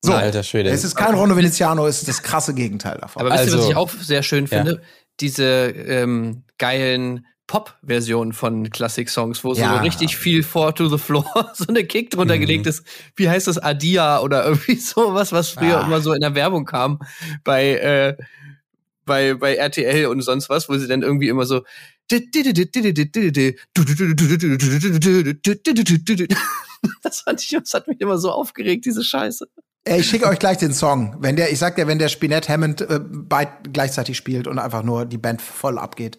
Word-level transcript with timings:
So, 0.02 0.12
Alter 0.14 0.42
Schwede. 0.42 0.70
es 0.70 0.82
ist 0.84 0.94
kein 0.94 1.14
Rondo 1.14 1.36
Veneziano, 1.36 1.86
es 1.86 1.98
ist 1.98 2.08
das 2.08 2.22
krasse 2.22 2.54
Gegenteil 2.54 2.98
davon. 3.00 3.20
Aber 3.20 3.34
wisst 3.34 3.44
ihr, 3.46 3.52
was 3.52 3.58
Also- 3.60 3.70
ich 3.70 3.76
auch 3.76 3.90
sehr 3.90 4.22
schön 4.22 4.46
Ja. 4.46 4.48
finde? 4.58 4.80
Diese 5.20 5.44
ähm, 5.44 6.44
geilen 6.56 7.26
Pop-Versionen 7.46 8.32
von 8.32 8.70
Klassik-Songs, 8.70 9.44
wo 9.44 9.52
Ja. 9.54 9.76
so 9.76 9.82
richtig 9.82 10.16
viel 10.16 10.42
Four 10.42 10.74
to 10.74 10.88
the 10.88 10.96
Floor, 10.98 11.24
so 11.54 11.66
eine 11.68 11.84
Kick 11.84 12.10
drunter 12.10 12.36
Mhm. 12.36 12.40
gelegt 12.40 12.66
ist. 12.66 12.84
Wie 13.16 13.28
heißt 13.28 13.46
das? 13.48 13.58
Adia 13.58 14.20
oder 14.20 14.44
irgendwie 14.46 14.76
sowas, 14.80 15.32
was 15.32 15.50
früher 15.50 15.80
Ah. 15.80 15.86
immer 15.86 16.00
so 16.00 16.12
in 16.14 16.20
der 16.22 16.34
Werbung 16.34 16.64
kam 16.64 17.00
bei, 17.44 17.72
äh, 17.74 18.16
bei, 19.04 19.34
bei 19.34 19.56
RTL 19.56 20.06
und 20.06 20.22
sonst 20.22 20.48
was, 20.48 20.68
wo 20.68 20.78
sie 20.78 20.86
dann 20.88 21.02
irgendwie 21.02 21.28
immer 21.28 21.44
so 21.44 21.62
das 27.02 27.20
fand 27.20 27.42
ich, 27.42 27.50
das 27.50 27.74
hat 27.74 27.86
mich 27.88 28.00
immer 28.00 28.18
so 28.18 28.30
aufgeregt, 28.32 28.84
diese 28.86 29.04
Scheiße. 29.04 29.46
Ey, 29.84 30.00
ich 30.00 30.08
schicke 30.08 30.26
euch 30.26 30.38
gleich 30.38 30.58
den 30.58 30.72
Song. 30.74 31.16
Wenn 31.20 31.36
der, 31.36 31.50
ich 31.50 31.58
sag 31.58 31.76
dir, 31.76 31.86
wenn 31.86 31.98
der 31.98 32.08
Spinett 32.08 32.48
Hammond 32.48 32.82
äh, 32.82 33.00
beid, 33.00 33.48
gleichzeitig 33.72 34.16
spielt 34.16 34.46
und 34.46 34.58
einfach 34.58 34.82
nur 34.82 35.06
die 35.06 35.18
Band 35.18 35.40
voll 35.40 35.78
abgeht, 35.78 36.18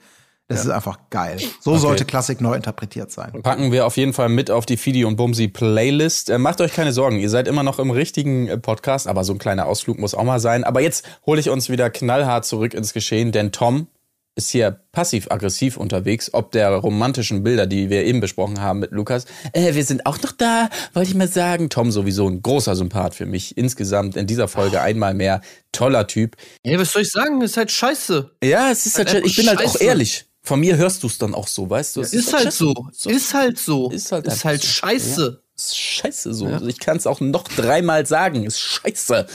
das 0.51 0.65
ist 0.65 0.71
einfach 0.71 0.99
geil. 1.09 1.39
So 1.61 1.77
sollte 1.77 2.03
Klassik 2.03 2.41
neu 2.41 2.55
interpretiert 2.55 3.09
sein. 3.11 3.31
Packen 3.41 3.71
wir 3.71 3.85
auf 3.85 3.95
jeden 3.95 4.11
Fall 4.11 4.27
mit 4.27 4.51
auf 4.51 4.65
die 4.65 4.75
Fidi 4.75 5.05
und 5.05 5.15
Bumsi 5.15 5.47
Playlist. 5.47 6.29
Äh, 6.29 6.37
macht 6.37 6.59
euch 6.59 6.73
keine 6.73 6.91
Sorgen, 6.91 7.19
ihr 7.19 7.29
seid 7.29 7.47
immer 7.47 7.63
noch 7.63 7.79
im 7.79 7.91
richtigen 7.91 8.47
äh, 8.47 8.57
Podcast, 8.57 9.07
aber 9.07 9.23
so 9.23 9.33
ein 9.33 9.39
kleiner 9.39 9.65
Ausflug 9.65 9.97
muss 9.99 10.13
auch 10.13 10.23
mal 10.23 10.39
sein. 10.39 10.63
Aber 10.63 10.81
jetzt 10.81 11.07
hole 11.25 11.39
ich 11.39 11.49
uns 11.49 11.69
wieder 11.69 11.89
knallhart 11.89 12.45
zurück 12.45 12.73
ins 12.73 12.93
Geschehen, 12.93 13.31
denn 13.31 13.51
Tom 13.51 13.87
ist 14.35 14.49
hier 14.49 14.79
passiv-aggressiv 14.91 15.77
unterwegs, 15.77 16.33
ob 16.33 16.51
der 16.51 16.69
romantischen 16.71 17.43
Bilder, 17.43 17.67
die 17.67 17.89
wir 17.89 18.05
eben 18.05 18.19
besprochen 18.21 18.61
haben 18.61 18.79
mit 18.79 18.91
Lukas. 18.91 19.25
Äh, 19.53 19.73
wir 19.75 19.83
sind 19.83 20.05
auch 20.05 20.21
noch 20.21 20.31
da, 20.31 20.69
wollte 20.93 21.09
ich 21.09 21.15
mal 21.15 21.27
sagen. 21.27 21.69
Tom 21.69 21.91
sowieso 21.91 22.27
ein 22.27 22.41
großer 22.41 22.75
Sympath 22.75 23.15
für 23.15 23.25
mich. 23.25 23.57
Insgesamt 23.57 24.15
in 24.15 24.27
dieser 24.27 24.47
Folge 24.47 24.81
einmal 24.81 25.13
mehr. 25.13 25.41
Toller 25.71 26.07
Typ. 26.07 26.35
Ey, 26.63 26.79
was 26.79 26.91
soll 26.93 27.01
ich 27.03 27.11
sagen? 27.11 27.41
Ist 27.41 27.57
halt 27.57 27.71
scheiße. 27.71 28.31
Ja, 28.43 28.71
es 28.71 28.85
ist 28.85 28.97
halt, 28.97 29.13
Halt 29.13 29.25
ich 29.25 29.35
bin 29.35 29.47
halt 29.47 29.59
auch 29.59 29.73
scheiße. 29.73 29.83
ehrlich. 29.83 30.25
Von 30.43 30.59
mir 30.59 30.75
hörst 30.77 31.03
du 31.03 31.07
es 31.07 31.17
dann 31.19 31.35
auch 31.35 31.47
so, 31.47 31.69
weißt 31.69 31.97
du? 31.97 32.01
Es 32.01 32.13
Ist 32.13 32.33
halt 32.33 32.51
so. 32.51 32.73
so. 32.91 33.09
Ist 33.09 33.33
halt 33.33 33.59
so. 33.59 33.91
Ist 33.91 34.11
halt 34.11 34.25
ist 34.25 34.43
halt 34.43 34.61
so. 34.61 34.67
scheiße. 34.67 35.43
Ist 35.55 35.77
scheiße 35.77 36.33
so. 36.33 36.47
Ja. 36.47 36.61
Ich 36.63 36.79
kann 36.79 36.97
es 36.97 37.05
auch 37.05 37.19
noch 37.19 37.43
dreimal 37.43 38.05
sagen. 38.05 38.45
Ist 38.45 38.59
scheiße. 38.59 39.27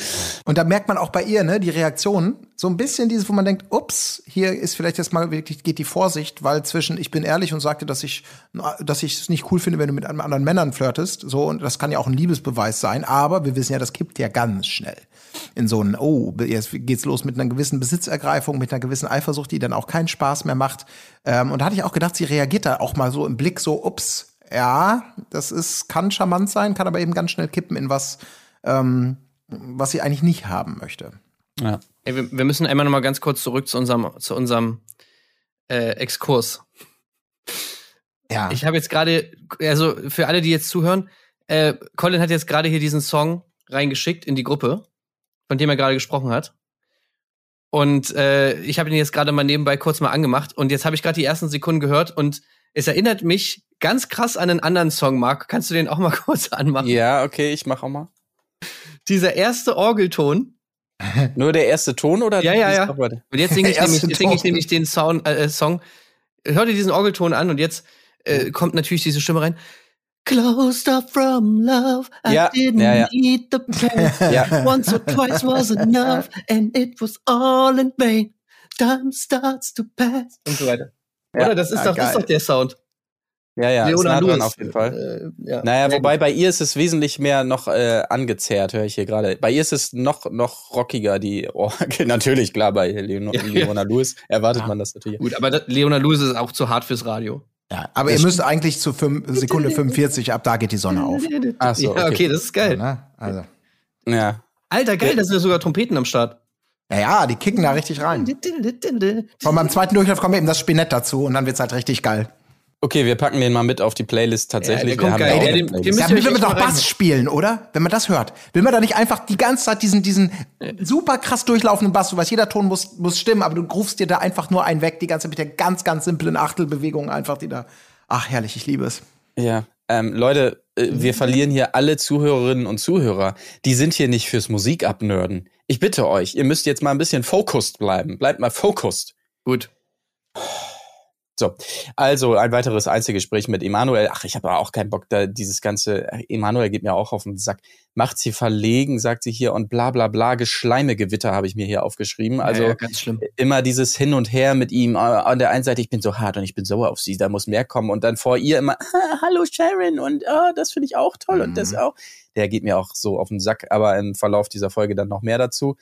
Und 0.45 0.59
da 0.59 0.65
merkt 0.65 0.89
man 0.89 0.99
auch 0.99 1.11
bei 1.11 1.23
ihr, 1.23 1.45
ne, 1.45 1.61
die 1.61 1.71
Reaktion, 1.71 2.37
so 2.57 2.69
ein 2.69 2.77
bisschen 2.77 3.09
dieses, 3.09 3.29
wo 3.29 3.33
man 3.33 3.45
denkt, 3.45 3.67
ups, 3.71 4.23
hier 4.27 4.53
ist 4.53 4.75
vielleicht 4.75 4.99
jetzt 4.99 5.13
mal 5.13 5.31
wirklich, 5.31 5.63
geht 5.63 5.79
die 5.79 5.85
Vorsicht, 5.85 6.43
weil 6.43 6.65
zwischen 6.65 6.99
ich 6.99 7.11
bin 7.11 7.23
ehrlich 7.23 7.53
und 7.53 7.61
sagte, 7.61 7.87
dass 7.87 8.03
ich, 8.03 8.25
dass 8.81 9.03
ich 9.03 9.21
es 9.21 9.29
nicht 9.29 9.51
cool 9.53 9.61
finde, 9.61 9.79
wenn 9.79 9.89
du 9.89 9.93
mit 9.93 10.07
einem 10.07 10.21
anderen 10.21 10.43
Männern 10.43 10.73
flirtest, 10.73 11.23
so, 11.27 11.45
und 11.45 11.63
das 11.63 11.79
kann 11.79 11.93
ja 11.93 11.99
auch 11.99 12.07
ein 12.07 12.15
Liebesbeweis 12.15 12.81
sein, 12.81 13.05
aber 13.05 13.45
wir 13.45 13.55
wissen 13.57 13.75
ja, 13.75 13.79
das 13.79 13.93
kippt 13.93 14.19
ja 14.19 14.29
ganz 14.29 14.67
schnell 14.67 14.97
in 15.55 15.69
so 15.69 15.81
einen, 15.81 15.97
oh, 15.97 16.35
jetzt 16.41 16.71
geht's 16.73 17.05
los 17.05 17.25
mit 17.25 17.39
einer 17.39 17.49
gewissen 17.49 17.79
Besitzergreifung, 17.79 18.59
mit 18.59 18.73
einer 18.73 18.81
gewissen 18.81 19.07
Eifersucht, 19.07 19.51
die 19.51 19.59
dann 19.59 19.75
auch 19.75 19.87
keinen 19.87 20.09
Spaß 20.09 20.47
mehr 20.47 20.55
macht. 20.55 20.87
Ähm, 21.27 21.53
und 21.53 21.61
da 21.61 21.67
hatte 21.67 21.77
ich 21.77 21.83
auch 21.83 21.93
gedacht, 21.93 22.17
sie 22.17 22.25
reagiert 22.25 22.65
da 22.65 22.77
auch 22.77 22.97
mal 22.97 23.13
so 23.13 23.27
im 23.27 23.37
Blick 23.37 23.61
so, 23.61 23.85
ups, 23.85 24.36
ja, 24.53 25.15
das 25.31 25.53
ist, 25.53 25.89
kann 25.89 26.11
charmant 26.11 26.51
sein, 26.51 26.75
kann 26.75 26.87
aber 26.87 27.01
eben 27.01 27.15
ganz 27.15 27.31
schnell 27.31 27.49
kippen 27.49 27.77
in 27.77 27.89
was, 27.89 28.19
ähm, 28.65 29.17
was 29.49 29.91
sie 29.91 30.01
eigentlich 30.01 30.23
nicht 30.23 30.47
haben 30.47 30.79
möchte. 30.81 31.13
Ja. 31.61 31.81
Ey, 32.05 32.15
wir, 32.15 32.33
wir 32.33 32.45
müssen 32.45 32.67
einmal 32.67 32.85
noch 32.85 32.93
mal 32.93 33.01
ganz 33.01 33.21
kurz 33.21 33.43
zurück 33.43 33.67
zu 33.69 33.79
unserem, 33.79 34.11
zu 34.19 34.35
unserem 34.35 34.81
äh, 35.69 35.91
Exkurs. 35.93 36.63
Ja. 38.31 38.51
Ich 38.51 38.65
habe 38.65 38.77
jetzt 38.77 38.91
gerade, 38.91 39.33
also 39.61 39.97
für 40.09 40.27
alle, 40.27 40.41
die 40.41 40.51
jetzt 40.51 40.69
zuhören, 40.69 41.09
äh, 41.47 41.75
Colin 41.97 42.21
hat 42.21 42.31
jetzt 42.31 42.47
gerade 42.47 42.69
hier 42.69 42.81
diesen 42.81 43.01
Song 43.01 43.43
reingeschickt 43.69 44.25
in 44.25 44.35
die 44.35 44.43
Gruppe, 44.43 44.87
von 45.49 45.59
dem 45.59 45.71
er 45.71 45.77
gerade 45.77 45.95
gesprochen 45.95 46.31
hat. 46.31 46.55
Und 47.71 48.15
äh, 48.15 48.61
ich 48.61 48.79
habe 48.79 48.91
ihn 48.91 48.97
jetzt 48.97 49.13
gerade 49.13 49.33
mal 49.33 49.45
nebenbei 49.45 49.77
kurz 49.77 50.01
mal 50.01 50.11
angemacht 50.11 50.57
und 50.57 50.71
jetzt 50.71 50.85
habe 50.85 50.97
ich 50.97 51.03
gerade 51.03 51.19
die 51.19 51.25
ersten 51.25 51.49
Sekunden 51.49 51.81
gehört 51.81 52.17
und 52.17 52.43
es 52.75 52.87
erinnert 52.87 53.23
mich 53.23 53.66
ganz 53.81 54.09
krass 54.09 54.37
an 54.37 54.51
einen 54.51 54.61
anderen 54.61 54.91
Song, 54.91 55.19
Marc. 55.19 55.49
Kannst 55.49 55.71
du 55.71 55.75
den 55.75 55.89
auch 55.89 55.99
mal 55.99 56.11
kurz 56.25 56.49
anmachen? 56.49 56.89
ja, 56.89 57.25
okay, 57.25 57.53
ich 57.53 57.67
mach 57.67 57.83
auch 57.83 57.89
mal. 57.89 58.09
Dieser 59.09 59.35
erste 59.35 59.77
Orgelton. 59.77 60.53
Nur 61.37 61.53
der 61.53 61.67
erste 61.67 61.95
Ton 61.95 62.23
oder? 62.23 62.43
Ja, 62.43 62.55
ja, 62.55 62.73
ja. 62.73 62.91
Und 62.91 63.23
jetzt 63.35 63.55
singe 63.55 63.71
ich, 63.71 63.79
nämlich, 63.81 64.17
sing 64.17 64.33
ich 64.33 64.45
nämlich 64.45 64.67
den 64.67 64.87
Sound, 64.87 65.27
äh, 65.29 65.49
Song. 65.49 65.83
Hör 66.47 66.65
dir 66.65 66.73
diesen 66.73 66.91
Orgelton 66.91 67.35
an 67.35 67.51
und 67.51 67.59
jetzt 67.61 67.85
äh, 68.25 68.51
kommt 68.51 68.75
natürlich 68.75 69.03
diese 69.03 69.21
Stimme 69.21 69.41
rein. 69.43 69.57
Closed 70.25 70.89
up 70.89 71.09
from 71.11 71.61
love. 71.61 72.09
I 72.27 72.33
Ja, 72.35 72.49
didn't 72.51 72.83
ja, 72.83 72.95
ja. 72.95 73.09
need 73.13 73.49
the 73.53 73.59
pain. 73.59 74.33
Ja. 74.33 74.65
Once 74.65 74.93
or 74.93 75.05
twice 75.05 75.45
was 75.45 75.71
enough, 75.71 76.29
and 76.51 76.77
it 76.77 77.01
was 77.01 77.21
all 77.27 77.79
in 77.79 77.93
vain. 77.97 78.35
Time 78.77 79.13
starts 79.13 79.73
to 79.75 79.85
pass. 79.95 80.41
Und 80.47 80.59
so 80.59 80.67
weiter. 80.67 80.91
Oder? 81.33 81.55
Das 81.55 81.71
ist, 81.71 81.79
Ja, 81.79 81.85
doch, 81.85 81.95
das 81.95 82.09
ist 82.09 82.17
doch 82.17 82.23
der 82.25 82.41
Sound. 82.41 82.77
Ja, 83.57 83.71
ja, 83.71 83.85
ist 83.85 83.91
Leona 83.91 84.11
nah 84.11 84.21
dran 84.21 84.29
Lewis. 84.29 84.43
auf 84.43 84.59
jeden 84.59 84.73
Fall. 84.73 85.33
Äh, 85.47 85.51
ja. 85.51 85.63
Naja, 85.65 85.91
wobei 85.91 86.15
gut. 86.15 86.21
bei 86.21 86.31
ihr 86.31 86.49
ist 86.51 86.61
es 86.61 86.77
wesentlich 86.77 87.19
mehr 87.19 87.43
noch 87.43 87.69
äh, 87.69 88.03
angezerrt, 88.11 88.75
höre 88.75 88.85
ich 88.85 88.95
hier 88.97 89.07
gerade. 89.07 89.37
Bei 89.37 89.51
ihr 89.51 89.63
ist 89.63 89.73
es 89.73 89.95
noch, 89.95 90.31
noch 90.31 90.75
rockiger, 90.75 91.19
die 91.19 91.49
Orgel. 91.55 92.07
natürlich, 92.07 92.53
klar, 92.53 92.73
bei 92.73 92.91
Leon 92.91 93.33
Ja, 93.33 93.41
Leona 93.43 93.83
Lewis 93.83 94.17
erwartet 94.29 94.63
Ja. 94.63 94.69
man 94.69 94.79
das 94.79 94.95
natürlich. 94.95 95.19
Gut, 95.19 95.35
aber 95.35 95.51
das, 95.51 95.63
Leona 95.69 95.97
Lewis 95.97 96.21
ist 96.21 96.37
auch 96.37 96.53
zu 96.53 96.69
hart 96.69 96.85
fürs 96.85 97.07
Radio. 97.07 97.43
Ja, 97.73 97.89
aber 97.95 98.13
ihr 98.13 98.21
müsst 98.21 98.41
eigentlich 98.41 98.79
zu 98.79 98.93
fünf, 98.93 99.25
Sekunde 99.29 99.71
45, 99.71 100.33
ab 100.33 100.45
da 100.45 100.57
geht 100.57 100.71
die 100.71 100.77
Sonne 100.77 101.05
auf. 101.05 101.23
Ach 101.59 101.75
so, 101.75 101.83
ja, 101.83 101.91
okay. 101.91 102.15
okay, 102.15 102.29
das 102.29 102.45
ist 102.45 102.53
geil. 102.53 102.77
Ne? 102.77 102.99
Also. 103.17 103.45
Ja. 104.07 104.43
Alter, 104.69 104.97
geil, 104.97 105.17
da 105.17 105.25
sind 105.25 105.35
ja 105.35 105.41
sogar 105.41 105.59
Trompeten 105.59 105.97
am 105.97 106.05
Start. 106.05 106.41
Ja, 106.91 106.99
ja, 107.01 107.27
die 107.27 107.35
kicken 107.35 107.63
da 107.65 107.73
richtig 107.73 108.01
rein. 108.01 108.25
Von 109.43 109.55
meinem 109.55 109.69
zweiten 109.69 109.95
Durchlauf 109.95 110.21
kommt 110.21 110.37
eben 110.37 110.47
das 110.47 110.61
Spinett 110.61 110.93
dazu 110.93 111.25
und 111.25 111.35
dann 111.35 111.47
wird's 111.47 111.59
halt 111.59 111.73
richtig 111.73 112.03
geil. 112.03 112.29
Okay, 112.87 113.05
wir 113.05 113.17
packen 113.17 113.41
den 113.41 113.53
mal 113.53 113.65
mit 113.65 113.81
auf 113.81 113.95
die 113.95 114.05
Playlist 114.05 114.53
tatsächlich. 114.53 114.95
Ja, 114.95 115.03
Wir 115.03 115.11
geil. 115.11 115.13
haben 115.13 115.21
Ja, 115.21 115.35
auch 115.51 115.55
den- 115.57 115.67
Playlist. 115.67 115.99
Ja, 115.99 116.09
will 116.09 116.23
man 116.31 116.41
doch 116.41 116.55
Bass 116.55 116.87
spielen, 116.87 117.27
oder? 117.27 117.69
Wenn 117.73 117.83
man 117.83 117.91
das 117.91 118.09
hört. 118.09 118.33
Will 118.53 118.63
man 118.63 118.73
da 118.73 118.79
nicht 118.79 118.95
einfach 118.95 119.27
die 119.27 119.37
ganze 119.37 119.65
Zeit 119.65 119.83
diesen, 119.83 120.05
diesen 120.05 120.31
super 120.79 121.19
krass 121.19 121.45
durchlaufenden 121.45 121.93
Bass, 121.93 122.11
du 122.11 122.17
weißt, 122.17 122.31
jeder 122.31 122.49
Ton 122.49 122.67
muss, 122.67 122.97
muss 122.99 123.19
stimmen, 123.19 123.43
aber 123.43 123.57
du 123.57 123.63
rufst 123.63 123.99
dir 123.99 124.07
da 124.07 124.19
einfach 124.19 124.51
nur 124.51 124.63
einen 124.63 124.83
weg, 124.83 125.01
die 125.01 125.09
ganze 125.09 125.25
Zeit 125.25 125.31
mit 125.31 125.39
der 125.39 125.47
ganz, 125.57 125.83
ganz 125.83 126.05
simplen 126.05 126.37
Achtelbewegung 126.37 127.11
einfach, 127.11 127.39
die 127.39 127.49
da. 127.49 127.67
Ach, 128.07 128.29
herrlich, 128.29 128.55
ich 128.55 128.67
liebe 128.67 128.85
es. 128.85 129.03
Ja, 129.37 129.65
ähm, 129.89 130.13
Leute, 130.15 130.63
äh, 130.77 130.87
wir 130.93 131.13
verlieren 131.13 131.51
hier 131.51 131.75
alle 131.75 131.97
Zuhörerinnen 131.97 132.67
und 132.67 132.79
Zuhörer. 132.79 133.35
Die 133.65 133.75
sind 133.75 133.95
hier 133.95 134.07
nicht 134.07 134.29
fürs 134.31 134.49
Musik 134.49 134.85
abnörden. 134.87 135.49
Ich 135.67 135.81
bitte 135.81 136.07
euch, 136.07 136.37
ihr 136.37 136.45
müsst 136.45 136.67
jetzt 136.67 136.83
mal 136.85 136.93
ein 136.93 136.99
bisschen 136.99 137.25
focused 137.25 137.79
bleiben. 137.79 138.17
Bleibt 138.17 138.39
mal 138.39 138.51
focused. 138.51 139.15
Gut. 139.45 139.71
So, 141.39 141.55
also 141.97 142.35
ein 142.35 142.51
weiteres 142.51 142.89
Einzelgespräch 142.89 143.47
mit 143.49 143.63
Emanuel. 143.63 144.09
Ach, 144.11 144.25
ich 144.25 144.37
habe 144.37 144.49
aber 144.49 144.59
auch 144.59 144.73
keinen 144.73 144.89
Bock, 144.89 145.07
da 145.11 145.27
dieses 145.27 145.61
ganze. 145.61 146.07
Emanuel 146.31 146.71
geht 146.71 146.83
mir 146.83 146.95
auch 146.95 147.13
auf 147.13 147.25
den 147.25 147.37
Sack. 147.37 147.61
Macht 147.95 148.17
sie 148.19 148.33
verlegen, 148.33 148.99
sagt 148.99 149.23
sie 149.23 149.33
hier 149.33 149.53
und 149.53 149.69
bla 149.69 149.91
bla 149.91 150.09
bla. 150.09 150.35
Geschleimegewitter 150.35 151.33
habe 151.33 151.47
ich 151.47 151.55
mir 151.55 151.67
hier 151.67 151.83
aufgeschrieben. 151.83 152.41
Also 152.41 152.63
ja, 152.63 152.69
ja, 152.69 152.75
ganz 152.75 153.01
schlimm. 153.01 153.21
immer 153.37 153.61
dieses 153.61 153.97
Hin 153.97 154.15
und 154.15 154.33
Her 154.33 154.55
mit 154.55 154.73
ihm. 154.73 154.95
Äh, 154.95 154.99
An 154.99 155.39
der 155.39 155.51
einen 155.51 155.63
Seite, 155.63 155.83
ich 155.83 155.91
bin 155.91 156.01
so 156.01 156.17
hart 156.17 156.39
und 156.39 156.45
ich 156.45 156.55
bin 156.55 156.65
sauer 156.65 156.91
auf 156.91 157.01
sie, 157.01 157.19
da 157.19 157.29
muss 157.29 157.47
mehr 157.47 157.67
kommen. 157.67 157.91
Und 157.91 158.03
dann 158.03 158.17
vor 158.17 158.39
ihr 158.39 158.59
immer, 158.59 158.79
ah, 158.81 159.19
hallo 159.23 159.45
Sharon 159.45 159.99
und 159.99 160.27
ah, 160.27 160.53
das 160.57 160.73
finde 160.73 160.87
ich 160.87 160.97
auch 160.97 161.19
toll 161.19 161.43
und 161.43 161.57
das 161.59 161.75
auch. 161.75 161.95
Der 162.35 162.49
geht 162.49 162.65
mir 162.65 162.79
auch 162.79 162.95
so 162.95 163.19
auf 163.19 163.29
den 163.29 163.41
Sack, 163.41 163.67
aber 163.71 163.99
im 163.99 164.15
Verlauf 164.15 164.49
dieser 164.49 164.71
Folge 164.71 164.95
dann 164.95 165.09
noch 165.09 165.21
mehr 165.21 165.39
dazu. 165.39 165.77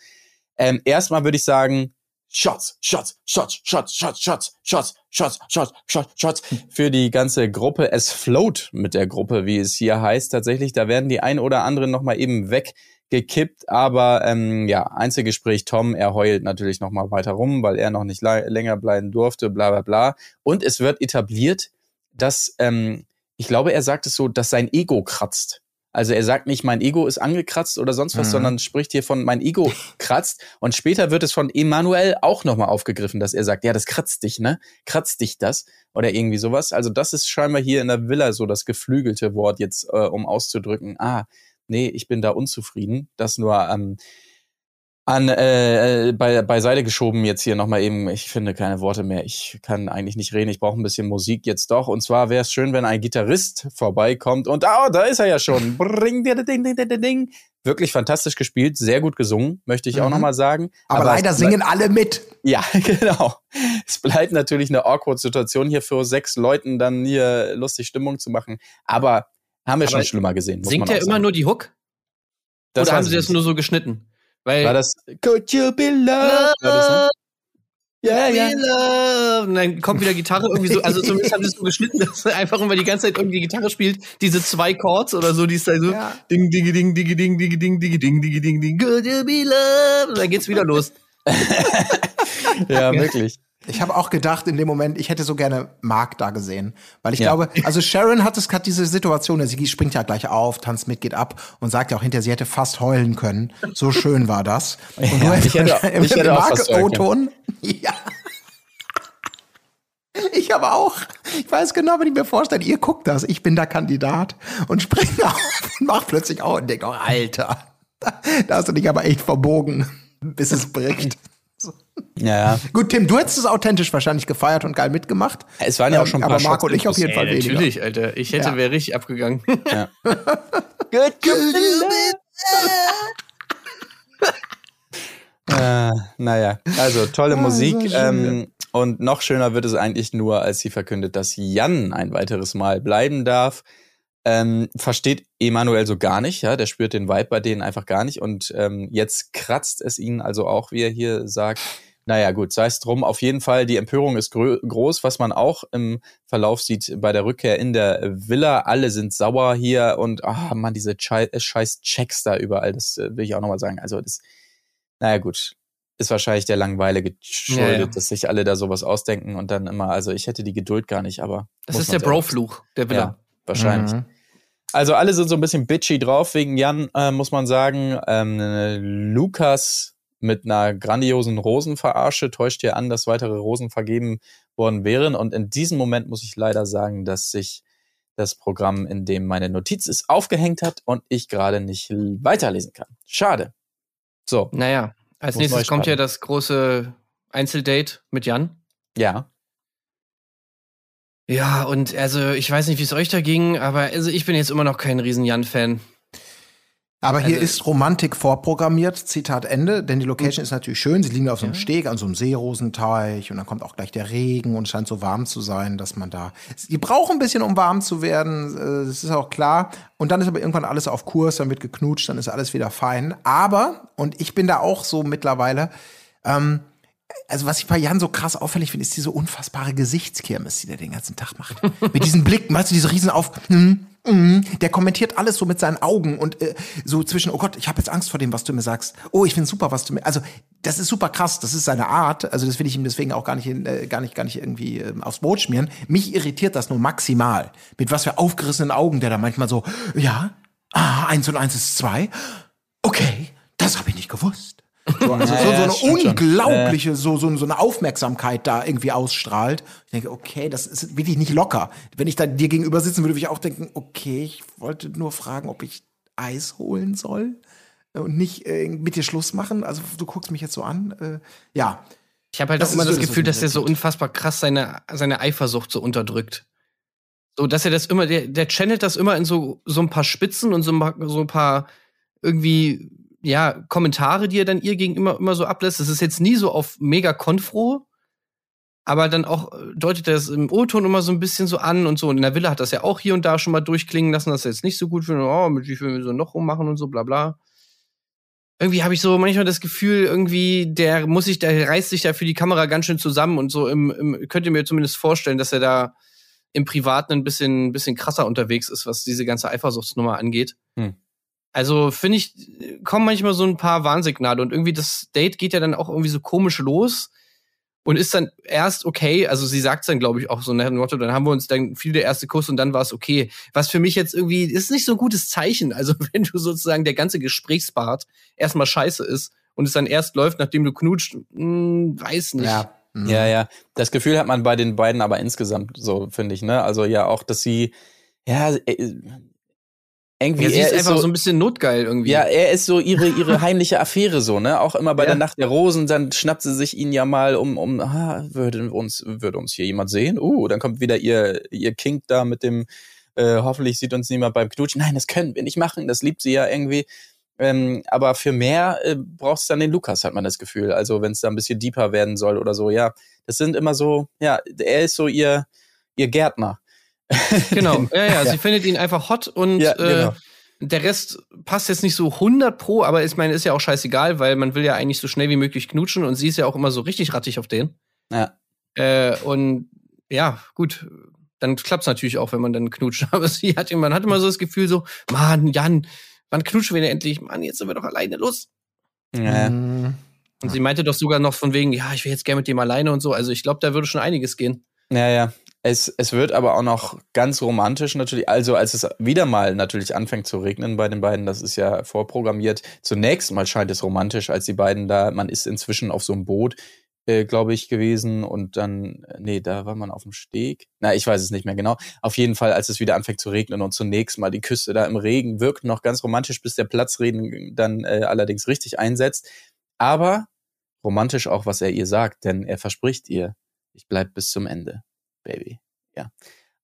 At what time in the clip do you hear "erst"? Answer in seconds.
318.43-318.85, 329.87-330.17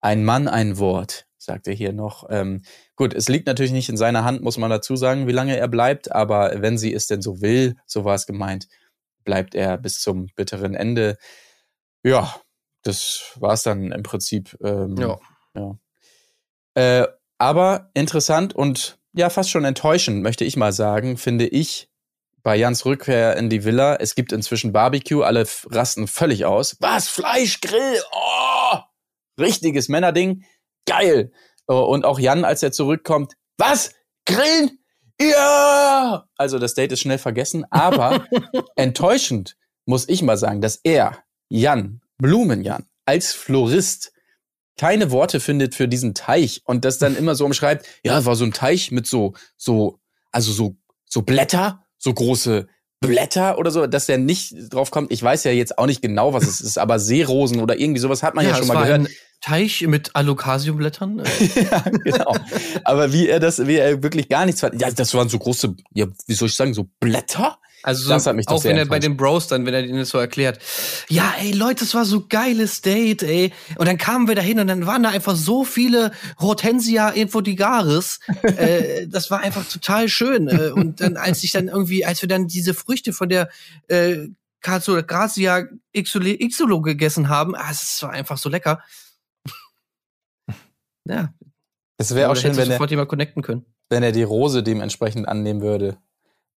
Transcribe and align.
Ein 0.01 0.25
Mann, 0.25 0.49
ein 0.49 0.79
Wort, 0.79 1.27
sagt 1.37 1.67
er 1.67 1.75
hier 1.75 1.93
noch. 1.93 2.27
Ähm, 2.31 2.63
gut, 2.97 3.13
es 3.15 3.29
liegt 3.29 3.47
natürlich 3.47 3.73
nicht 3.73 3.89
in 3.89 3.97
seiner 3.97 4.25
Hand, 4.25 4.43
muss 4.43 4.57
man 4.57 4.71
dazu 4.71 4.97
sagen, 4.97 5.27
wie 5.27 5.33
lange 5.33 5.57
er 5.57 5.69
bleibt, 5.69 6.13
aber 6.13 6.63
wenn 6.63 6.79
sie 6.79 6.95
es 6.95 7.07
denn 7.07 7.23
so 7.23 7.41
will, 7.41 7.77
so 7.87 8.05
war 8.05 8.15
es 8.15 8.27
gemeint, 8.27 8.69
bleibt 9.25 9.55
er 9.55 9.77
bis 9.77 10.01
zum 10.01 10.29
bitteren 10.37 10.75
Ende. 10.75 11.17
Ja, 12.03 12.35
das 12.83 13.33
war 13.37 13.53
es 13.55 13.63
dann 13.63 13.93
im 13.93 14.03
Prinzip. 14.03 14.57
Ähm, 14.63 14.97
Ja. 14.97 15.19
ja. 15.55 15.79
Äh, 16.75 17.07
aber 17.39 17.91
interessant 17.95 18.55
und 18.55 18.99
ja, 19.13 19.29
fast 19.29 19.51
schon 19.51 19.65
enttäuschend, 19.65 20.23
möchte 20.23 20.45
ich 20.45 20.57
mal 20.57 20.73
sagen, 20.73 21.17
finde 21.17 21.47
ich, 21.47 21.89
bei 22.43 22.57
Jans 22.57 22.87
Rückkehr 22.87 23.37
in 23.37 23.51
die 23.51 23.65
Villa. 23.65 23.97
Es 23.97 24.15
gibt 24.15 24.33
inzwischen 24.33 24.73
Barbecue, 24.73 25.23
alle 25.23 25.47
rasten 25.67 26.07
völlig 26.07 26.45
aus. 26.45 26.77
Was? 26.81 27.09
Fleischgrill? 27.09 28.01
Oh! 28.13 28.50
Richtiges 29.39 29.89
Männerding. 29.89 30.45
Geil. 30.87 31.33
Oh, 31.67 31.83
Und 31.83 32.05
auch 32.05 32.19
Jan, 32.19 32.45
als 32.45 32.63
er 32.63 32.73
zurückkommt. 32.73 33.35
Was? 33.59 33.93
Grillen? 34.27 34.79
Ja! 35.21 36.27
Also 36.37 36.59
das 36.59 36.75
Date 36.75 36.93
ist 36.93 37.01
schnell 37.01 37.19
vergessen, 37.19 37.65
aber 37.71 38.27
enttäuschend 38.77 39.57
muss 39.85 40.09
ich 40.09 40.23
mal 40.23 40.37
sagen, 40.37 40.61
dass 40.61 40.81
er, 40.83 41.19
Jan, 41.49 42.01
Blumenjan, 42.19 42.87
als 43.05 43.33
Florist 43.33 44.13
keine 44.79 45.11
Worte 45.11 45.41
findet 45.41 45.75
für 45.75 45.89
diesen 45.89 46.15
Teich 46.15 46.63
und 46.65 46.85
das 46.85 46.99
dann 46.99 47.17
immer 47.17 47.35
so 47.35 47.45
umschreibt, 47.45 47.87
ja, 48.03 48.25
war 48.25 48.35
so 48.35 48.45
ein 48.45 48.53
Teich 48.53 48.93
mit 48.93 49.07
so, 49.07 49.35
so, 49.57 49.99
also 50.33 50.53
so, 50.53 50.77
so 51.05 51.23
Blätter, 51.23 51.85
so 51.99 52.15
große 52.15 52.67
Blätter 53.01 53.59
oder 53.59 53.71
so, 53.71 53.87
dass 53.87 54.07
der 54.07 54.19
nicht 54.19 54.55
drauf 54.73 54.91
kommt. 54.91 55.11
Ich 55.11 55.23
weiß 55.23 55.45
ja 55.45 55.53
jetzt 55.53 55.79
auch 55.79 55.87
nicht 55.87 56.03
genau, 56.03 56.35
was 56.35 56.47
es 56.47 56.61
ist, 56.61 56.79
aber 56.79 56.99
Seerosen 56.99 57.61
oder 57.61 57.79
irgendwie 57.79 58.01
sowas 58.01 58.23
hat 58.23 58.35
man 58.35 58.45
ja, 58.45 58.53
schon 58.53 58.63
es 58.63 58.69
mal 58.69 58.75
war 58.75 58.85
gehört. 58.85 59.01
ein 59.01 59.09
Teich 59.41 59.81
mit 59.87 60.15
Alokasiumblättern. 60.15 61.21
Äh, 61.21 61.63
ja, 61.71 61.83
genau. 62.05 62.37
Aber 62.85 63.11
wie 63.13 63.27
er 63.27 63.41
das, 63.41 63.67
wie 63.67 63.77
er 63.77 64.03
wirklich 64.03 64.29
gar 64.29 64.45
nichts 64.45 64.61
fand. 64.61 64.81
Ja, 64.81 64.91
das 64.91 65.15
waren 65.15 65.31
so 65.31 65.39
große, 65.39 65.75
ja, 65.95 66.07
wie 66.27 66.35
soll 66.35 66.49
ich 66.49 66.55
sagen, 66.55 66.75
so 66.75 66.89
Blätter? 67.01 67.59
Also 67.83 68.05
so, 68.05 68.11
Das 68.11 68.27
hat 68.27 68.37
mich 68.37 68.47
doch 68.47 68.57
auch 68.57 68.65
wenn 68.65 68.77
er 68.77 68.87
bei 68.87 68.99
den 68.99 69.17
Bros 69.17 69.47
dann, 69.49 69.65
wenn 69.65 69.75
er 69.75 69.85
ihnen 69.85 69.99
das 69.99 70.11
so 70.11 70.19
erklärt. 70.19 70.61
Ja, 71.09 71.35
ey, 71.39 71.53
Leute, 71.53 71.85
es 71.85 71.95
war 71.95 72.05
so 72.05 72.27
geiles 72.29 72.83
Date, 72.83 73.23
ey. 73.23 73.53
Und 73.77 73.87
dann 73.87 73.97
kamen 73.97 74.29
wir 74.29 74.35
da 74.35 74.43
hin 74.43 74.61
und 74.61 74.67
dann 74.67 74.87
waren 74.87 75.03
da 75.03 75.11
einfach 75.11 75.37
so 75.37 75.65
viele 75.65 76.13
Hortensia 76.39 77.09
Infodigaris. 77.11 78.21
äh, 78.43 79.07
das 79.07 79.31
war 79.31 79.41
einfach 79.41 79.67
total 79.67 80.09
schön. 80.09 80.49
Äh, 80.49 80.71
und 80.71 81.01
dann, 81.01 81.17
als 81.17 81.43
ich 81.43 81.53
dann 81.53 81.69
irgendwie, 81.69 82.05
als 82.05 82.21
wir 82.23 82.29
dann 82.29 82.49
diese 82.49 82.75
Früchte 82.75 83.13
von 83.13 83.29
der 83.29 83.49
äh, 83.89 84.29
Grazia 84.61 85.65
Ixolo 85.93 86.83
gegessen 86.83 87.29
haben, 87.29 87.55
ah, 87.55 87.71
es 87.71 88.03
war 88.03 88.11
einfach 88.11 88.37
so 88.37 88.49
lecker. 88.49 88.83
Ja, 91.07 91.33
Es 91.97 92.15
wäre 92.15 92.31
auch 92.31 92.37
schön, 92.37 92.57
wenn 92.57 92.69
er, 92.69 92.75
sofort 92.75 92.91
jemand 92.91 93.09
connecten 93.09 93.43
können. 93.43 93.65
wenn 93.89 94.03
er 94.03 94.13
die 94.13 94.23
Rose 94.23 94.63
dementsprechend 94.63 95.27
annehmen 95.27 95.63
würde. 95.63 95.97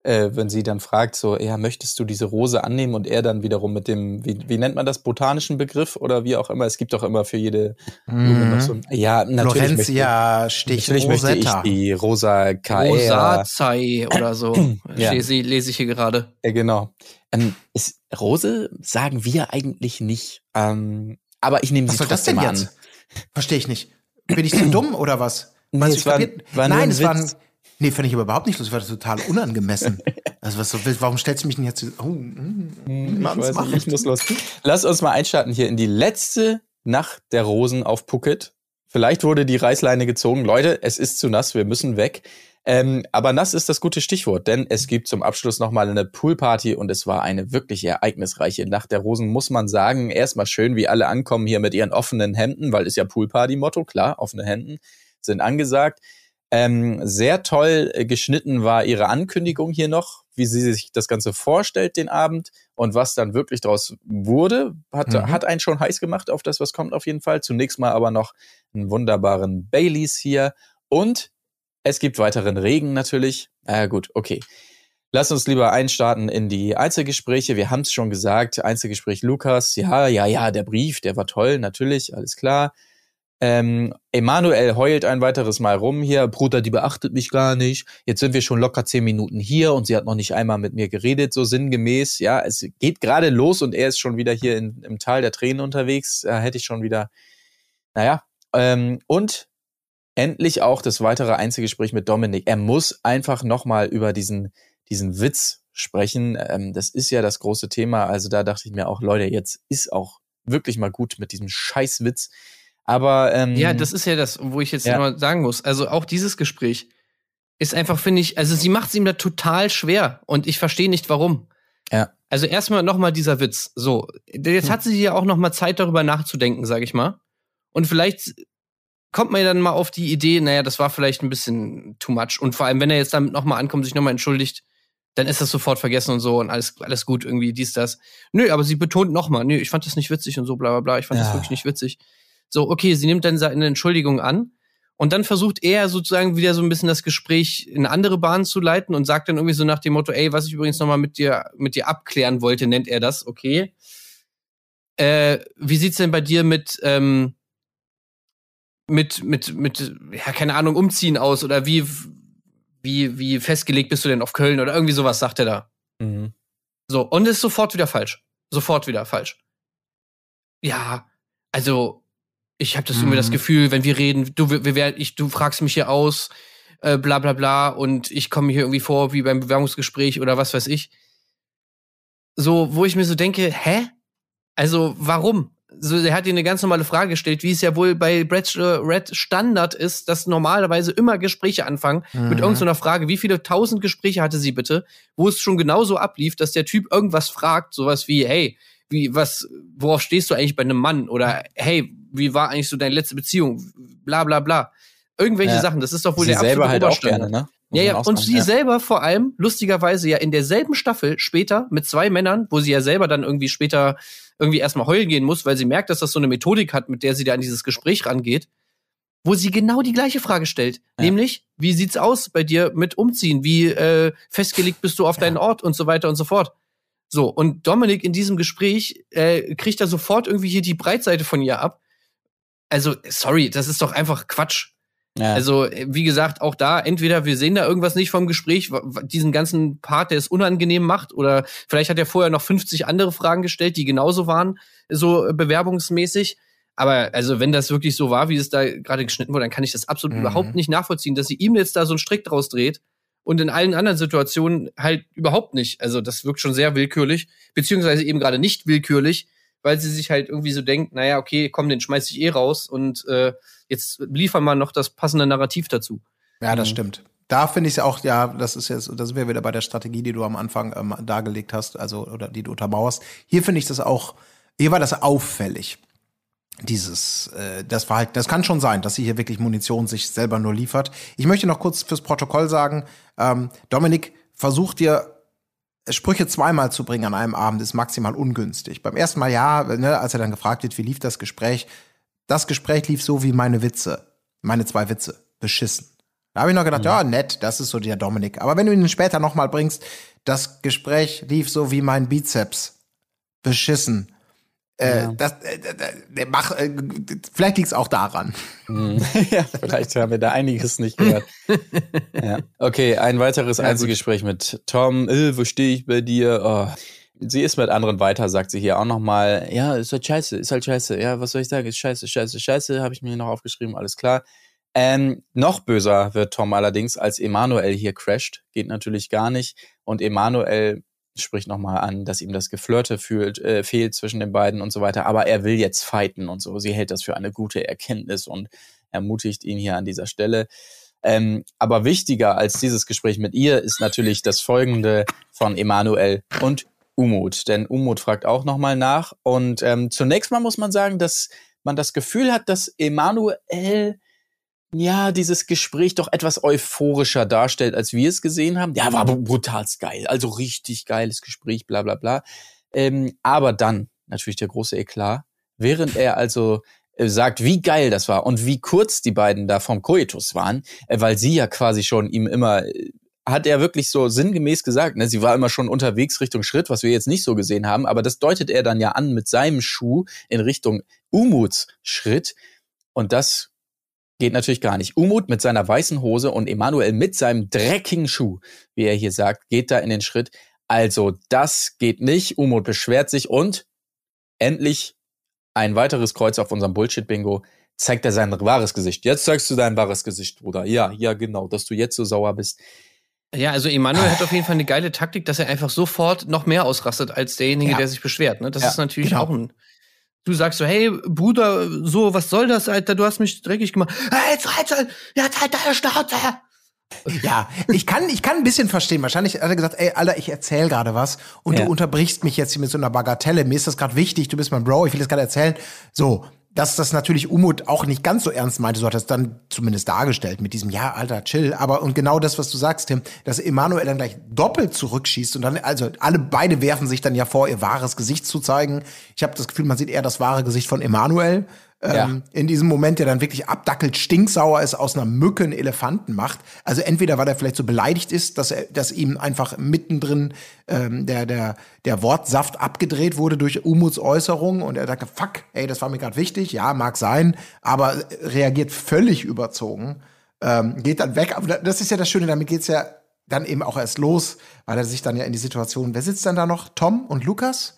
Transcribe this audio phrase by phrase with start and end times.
[0.04, 2.94] Äh, wenn sie dann fragt, so, ja, möchtest du diese Rose annehmen?
[2.96, 6.34] Und er dann wiederum mit dem, wie, wie nennt man das, botanischen Begriff oder wie
[6.34, 6.66] auch immer.
[6.66, 7.76] Es gibt doch immer für jede
[8.06, 9.52] Blume noch so ein, Ja, natürlich.
[9.62, 11.62] Florencia möchte, Stich natürlich möchte ich Rosetta.
[11.62, 13.36] die Rosa Caera.
[13.36, 14.52] Rosazei oder so.
[14.96, 15.12] Ja.
[15.12, 16.32] lese, lese ich hier gerade.
[16.44, 16.92] Ja, genau.
[17.30, 20.42] Ähm, ist, Rose sagen wir eigentlich nicht.
[20.54, 22.56] Ähm, aber ich nehme sie Was soll das denn an.
[22.56, 22.76] jetzt?
[23.32, 23.90] Verstehe ich nicht.
[24.26, 25.54] Bin ich zu dumm oder was?
[25.70, 26.18] Nee, es war-
[26.54, 27.34] war Nein, ein es war Witz.
[27.34, 27.40] ein,
[27.82, 30.00] Nee, finde ich aber überhaupt nicht lustig, war das total unangemessen.
[30.40, 31.84] also was so, warum stellst du mich denn jetzt?
[31.98, 34.20] Oh, mm, Ich, weiß nicht, ich muss los.
[34.62, 38.52] Lass uns mal einstarten hier in die letzte Nacht der Rosen auf Phuket.
[38.86, 40.44] Vielleicht wurde die Reißleine gezogen.
[40.44, 42.22] Leute, es ist zu nass, wir müssen weg.
[42.64, 46.76] Ähm, aber nass ist das gute Stichwort, denn es gibt zum Abschluss nochmal eine Poolparty
[46.76, 50.10] und es war eine wirklich ereignisreiche Nacht der Rosen, muss man sagen.
[50.10, 54.20] Erstmal schön, wie alle ankommen hier mit ihren offenen Hemden, weil ist ja Poolparty-Motto, klar,
[54.20, 54.78] offene Hemden
[55.20, 55.98] sind angesagt.
[56.54, 61.32] Ähm, sehr toll äh, geschnitten war ihre Ankündigung hier noch, wie sie sich das Ganze
[61.32, 65.30] vorstellt, den Abend und was dann wirklich daraus wurde, hat, Mhm.
[65.32, 67.40] hat einen schon heiß gemacht auf das, was kommt auf jeden Fall.
[67.40, 68.34] Zunächst mal aber noch
[68.74, 70.52] einen wunderbaren Baileys hier
[70.90, 71.30] und
[71.84, 73.48] es gibt weiteren Regen natürlich.
[73.64, 74.40] Ah, gut, okay.
[75.10, 77.56] Lass uns lieber einstarten in die Einzelgespräche.
[77.56, 79.74] Wir haben es schon gesagt, Einzelgespräch Lukas.
[79.76, 82.74] Ja, ja, ja, der Brief, der war toll, natürlich, alles klar.
[83.44, 86.28] Ähm, Emanuel heult ein weiteres Mal rum hier.
[86.28, 87.88] Bruder, die beachtet mich gar nicht.
[88.06, 90.74] Jetzt sind wir schon locker zehn Minuten hier und sie hat noch nicht einmal mit
[90.74, 92.20] mir geredet, so sinngemäß.
[92.20, 95.32] Ja, es geht gerade los und er ist schon wieder hier in, im Tal der
[95.32, 96.20] Tränen unterwegs.
[96.20, 97.10] Da hätte ich schon wieder,
[97.94, 98.22] naja.
[98.54, 99.48] Ähm, und
[100.14, 102.44] endlich auch das weitere Einzelgespräch mit Dominik.
[102.46, 104.52] Er muss einfach nochmal über diesen,
[104.88, 106.38] diesen Witz sprechen.
[106.38, 108.06] Ähm, das ist ja das große Thema.
[108.06, 111.48] Also da dachte ich mir auch, Leute, jetzt ist auch wirklich mal gut mit diesem
[111.48, 112.30] Scheißwitz.
[112.84, 114.98] Aber ähm, Ja, das ist ja das, wo ich jetzt Ja.
[114.98, 115.62] mal sagen muss.
[115.64, 116.88] Also auch dieses Gespräch
[117.58, 120.90] ist einfach, finde ich, also sie macht es ihm da total schwer und ich verstehe
[120.90, 121.48] nicht warum.
[121.92, 122.10] Ja.
[122.28, 123.72] Also erstmal noch mal dieser Witz.
[123.76, 127.20] So, jetzt hat sie ja auch noch mal Zeit darüber nachzudenken, sage ich mal.
[127.72, 128.34] Und vielleicht
[129.12, 132.12] kommt man ja dann mal auf die Idee, naja, das war vielleicht ein bisschen too
[132.12, 132.40] much.
[132.40, 134.64] Und vor allem, wenn er jetzt damit noch mal ankommt, sich noch mal entschuldigt,
[135.14, 137.98] dann ist das sofort vergessen und so und alles, alles gut irgendwie, dies, das.
[138.32, 140.70] Nö, aber sie betont noch mal, nö, ich fand das nicht witzig und so, bla,
[140.70, 141.34] bla, bla, ich fand das Ja.
[141.34, 141.98] wirklich nicht witzig.
[142.52, 144.52] So, okay, sie nimmt dann seine Entschuldigung an
[144.96, 148.60] und dann versucht er sozusagen wieder so ein bisschen das Gespräch in andere Bahnen zu
[148.60, 150.98] leiten und sagt dann irgendwie so nach dem Motto, ey, was ich übrigens noch mal
[150.98, 153.74] mit dir, mit dir abklären wollte, nennt er das, okay.
[154.98, 157.34] Äh, wie sieht's denn bei dir mit, ähm,
[158.86, 161.86] mit, mit, mit, ja, keine Ahnung, umziehen aus oder wie,
[162.82, 165.70] wie, wie festgelegt bist du denn auf Köln oder irgendwie sowas sagt er da.
[166.00, 166.34] Mhm.
[166.86, 168.22] So, und ist sofort wieder falsch.
[168.50, 169.38] Sofort wieder falsch.
[170.60, 171.10] Ja,
[171.50, 172.01] also,
[172.62, 173.16] ich habe das irgendwie Mhm.
[173.18, 176.30] das Gefühl, wenn wir reden, du, wir, wir, ich, du fragst mich hier aus,
[176.80, 180.36] äh, bla bla bla, und ich komme mir hier irgendwie vor wie beim Bewerbungsgespräch oder
[180.36, 180.90] was weiß ich.
[182.36, 183.88] So, wo ich mir so denke, hä?
[184.54, 185.50] Also, warum?
[185.78, 189.10] So, er hat dir eine ganz normale Frage gestellt, wie es ja wohl bei Red
[189.16, 192.44] Standard ist, dass normalerweise immer Gespräche anfangen mit Mhm.
[192.44, 193.08] irgendeiner Frage.
[193.08, 194.84] Wie viele tausend Gespräche hatte sie bitte,
[195.16, 198.58] wo es schon genauso ablief, dass der Typ irgendwas fragt, sowas wie, hey,
[198.90, 199.48] wie, was,
[199.78, 201.08] worauf stehst du eigentlich bei einem Mann?
[201.08, 203.62] Oder, hey, wie war eigentlich so deine letzte Beziehung?
[204.04, 204.72] Bla, bla, bla.
[205.18, 205.60] Irgendwelche Ja.
[205.60, 207.48] Sachen, das ist doch wohl Sie der selber absolute halt auch gerne, ne?
[207.74, 208.42] Ja, ja, und sie ja.
[208.42, 212.82] selber vor allem, lustigerweise ja in derselben Staffel später mit zwei Männern, wo sie ja
[212.82, 213.96] selber dann irgendwie später
[214.38, 217.02] irgendwie erstmal heulen gehen muss, weil sie merkt, dass das so eine Methodik hat, mit
[217.02, 218.48] der sie da an dieses Gespräch rangeht,
[219.24, 220.82] wo sie genau die gleiche Frage stellt.
[220.98, 221.04] Ja.
[221.04, 223.42] Nämlich, wie sieht's aus bei dir mit Umziehen?
[223.42, 226.52] Wie äh, festgelegt bist du auf deinen Ort und so weiter und so fort.
[227.08, 231.42] So, und Dominik in diesem Gespräch äh, kriegt da sofort irgendwie hier die Breitseite von
[231.42, 231.81] ihr ab.
[232.72, 234.68] Also, sorry, das ist doch einfach Quatsch.
[235.18, 235.34] Ja.
[235.34, 238.70] Also, wie gesagt, auch da, entweder wir sehen da irgendwas nicht vom Gespräch,
[239.02, 243.12] diesen ganzen Part, der es unangenehm macht, oder vielleicht hat er vorher noch 50 andere
[243.12, 244.58] Fragen gestellt, die genauso waren,
[244.88, 246.38] so äh, bewerbungsmäßig.
[246.74, 249.64] Aber also, wenn das wirklich so war, wie es da gerade geschnitten wurde, dann kann
[249.64, 250.22] ich das absolut Mhm.
[250.22, 252.80] überhaupt nicht nachvollziehen, dass sie ihm jetzt da so einen Strick draus dreht
[253.22, 255.82] und in allen anderen Situationen halt überhaupt nicht.
[255.82, 259.28] Also, das wirkt schon sehr willkürlich, beziehungsweise eben gerade nicht willkürlich,
[259.62, 262.68] weil sie sich halt irgendwie so denkt, naja, okay, komm, den schmeiß ich eh raus
[262.68, 263.32] und äh,
[263.68, 266.00] jetzt liefern wir noch das passende Narrativ dazu.
[266.40, 266.72] Ja, das Mhm.
[266.72, 267.04] stimmt.
[267.28, 269.52] Da finde ich es ja auch, ja, das ist jetzt, da sind wir wieder bei
[269.52, 273.02] der Strategie, die du am Anfang ähm, dargelegt hast, also oder die du untermauerst.
[273.26, 274.14] Hier finde ich das auch,
[274.58, 275.78] hier war das auffällig.
[276.60, 280.38] Dieses, äh, das Verhalten, das kann schon sein, dass sie hier wirklich Munition sich selber
[280.38, 280.90] nur liefert.
[281.16, 282.84] Ich möchte noch kurz fürs Protokoll sagen,
[283.16, 285.21] ähm, Dominik versucht dir
[285.88, 288.82] Sprüche zweimal zu bringen an einem Abend ist maximal ungünstig.
[288.82, 291.66] Beim ersten Mal ja, ne, als er dann gefragt wird, wie lief das Gespräch,
[292.26, 294.06] das Gespräch lief so wie meine Witze,
[294.42, 295.88] meine zwei Witze, beschissen.
[296.34, 298.40] Da habe ich noch gedacht, ja, nett, das ist so der Dominik.
[298.40, 299.84] Aber wenn du ihn später noch mal bringst,
[300.24, 302.78] das Gespräch lief so wie mein Bizeps,
[303.42, 304.12] beschissen.
[304.78, 305.12] Äh, Ja.
[305.12, 305.58] das, äh,
[306.10, 306.70] der mach, äh,
[307.32, 308.34] vielleicht liegt es auch daran.
[309.30, 311.24] ja, vielleicht haben wir da einiges nicht gehört.
[312.14, 312.38] ja.
[312.58, 315.08] Okay, ein weiteres Einzelgespräch mit Tom.
[315.08, 316.40] Äh, wo stehe ich bei dir?
[316.44, 316.68] Oh.
[317.24, 319.48] Sie ist mit anderen weiter, sagt sie hier auch nochmal.
[319.52, 321.00] Ja, ist halt scheiße, ist halt scheiße.
[321.00, 321.68] Ja, was soll ich sagen?
[321.68, 322.82] Ist scheiße, scheiße, scheiße.
[322.82, 324.24] Habe ich mir hier noch aufgeschrieben, alles klar.
[324.74, 328.42] Ähm, noch böser wird Tom allerdings, als Emanuel hier crasht.
[328.52, 329.56] Geht natürlich gar nicht.
[329.84, 330.82] Und Emanuel
[331.16, 334.80] spricht nochmal an, dass ihm das Geflirte fühlt, äh, fehlt zwischen den beiden und so
[334.80, 335.06] weiter.
[335.06, 336.58] Aber er will jetzt fighten und so.
[336.58, 338.48] Sie hält das für eine gute Erkenntnis und
[338.90, 340.46] ermutigt ihn hier an dieser Stelle.
[341.02, 346.66] Ähm, aber wichtiger als dieses Gespräch mit ihr ist natürlich das Folgende von Emanuel und
[346.94, 347.48] Umut.
[347.48, 349.12] Denn Umut fragt auch nochmal nach.
[349.22, 351.28] Und ähm, zunächst mal muss man sagen, dass
[351.64, 353.98] man das Gefühl hat, dass Emanuel
[354.74, 358.74] ja, dieses Gespräch doch etwas euphorischer darstellt, als wir es gesehen haben.
[358.74, 360.06] Ja, war brutalst geil.
[360.06, 362.22] Also richtig geiles Gespräch, bla bla bla.
[362.72, 365.22] Ähm, aber dann, natürlich der große Eklat,
[365.58, 366.62] während er also
[366.96, 370.62] äh, sagt, wie geil das war und wie kurz die beiden da vom Koitus waren,
[370.88, 372.90] äh, weil sie ja quasi schon ihm immer, äh,
[373.26, 376.82] hat er wirklich so sinngemäß gesagt, ne, sie war immer schon unterwegs Richtung Schritt, was
[376.82, 379.60] wir jetzt nicht so gesehen haben, aber das deutet er dann ja an mit seinem
[379.60, 382.34] Schuh in Richtung Umuts Schritt.
[382.94, 383.51] Und das
[384.22, 384.96] geht natürlich gar nicht.
[384.96, 388.38] Umut mit seiner weißen Hose und Emanuel mit seinem dreckigen Schuh,
[388.76, 390.30] wie er hier sagt, geht da in den Schritt.
[390.68, 392.38] Also das geht nicht.
[392.38, 393.66] Umut beschwert sich und
[394.38, 394.94] endlich
[395.54, 397.44] ein weiteres Kreuz auf unserem Bullshit-Bingo.
[397.76, 399.04] Zeigt er sein wahres Gesicht.
[399.04, 400.66] Jetzt zeigst du dein wahres Gesicht, Bruder.
[400.66, 402.60] Ja, ja, genau, dass du jetzt so sauer bist.
[403.34, 406.46] Ja, also Emanuel hat auf jeden Fall eine geile Taktik, dass er einfach sofort noch
[406.46, 407.78] mehr ausrastet als derjenige, Ja.
[407.78, 408.40] der sich beschwert.
[408.40, 408.52] Ne?
[408.52, 409.22] Das Ja, ist natürlich genau.
[409.24, 409.52] auch ein.
[410.24, 412.94] Du sagst so, hey, Bruder, so, was soll das, Alter?
[412.94, 413.90] Du hast mich dreckig gemacht.
[414.10, 416.16] Hey, jetzt halt, jetzt halt deine Schnauze!
[417.22, 419.00] Ja, ich kann, ich kann ein bisschen verstehen.
[419.02, 421.64] Wahrscheinlich hat er gesagt, ey, Alter, ich erzähl gerade was und Ja.
[421.64, 423.44] du unterbrichst mich jetzt hier mit so einer Bagatelle.
[423.44, 425.54] Mir ist das gerade wichtig, du bist mein Bro, ich will das gerade erzählen.
[425.92, 429.06] So, dass das natürlich Umut auch nicht ganz so ernst meinte, so hat er es
[429.06, 431.54] dann zumindest dargestellt mit diesem, ja, Alter, chill.
[431.54, 435.42] Aber und genau das, was du sagst, Tim, dass Emanuel dann gleich doppelt zurückschießt und
[435.42, 438.82] dann, also alle beide werfen sich dann ja vor, ihr wahres Gesicht zu zeigen.
[439.16, 441.46] Ich habe das Gefühl, man sieht eher das wahre Gesicht von Emanuel.
[441.84, 442.04] Ja.
[442.04, 446.14] Ähm, in diesem Moment, der dann wirklich abdackelt, stinksauer ist, aus einer Mücke einen Elefanten
[446.14, 446.38] macht.
[446.64, 450.32] Also entweder, weil er vielleicht so beleidigt ist, dass er, dass ihm einfach mittendrin
[450.68, 455.66] ähm, der, der, der Wortsaft abgedreht wurde durch Umuts Äußerung und er dachte, fuck, ey,
[455.66, 459.96] das war mir gerade wichtig, ja, mag sein, aber reagiert völlig überzogen,
[460.40, 461.36] ähm, geht dann weg.
[461.36, 462.86] Aber das ist ja das Schöne, damit geht's ja
[463.26, 466.26] dann eben auch erst los, weil er sich dann ja in die Situation, wer sitzt
[466.26, 466.68] dann da noch?
[466.68, 467.74] Tom und Lukas?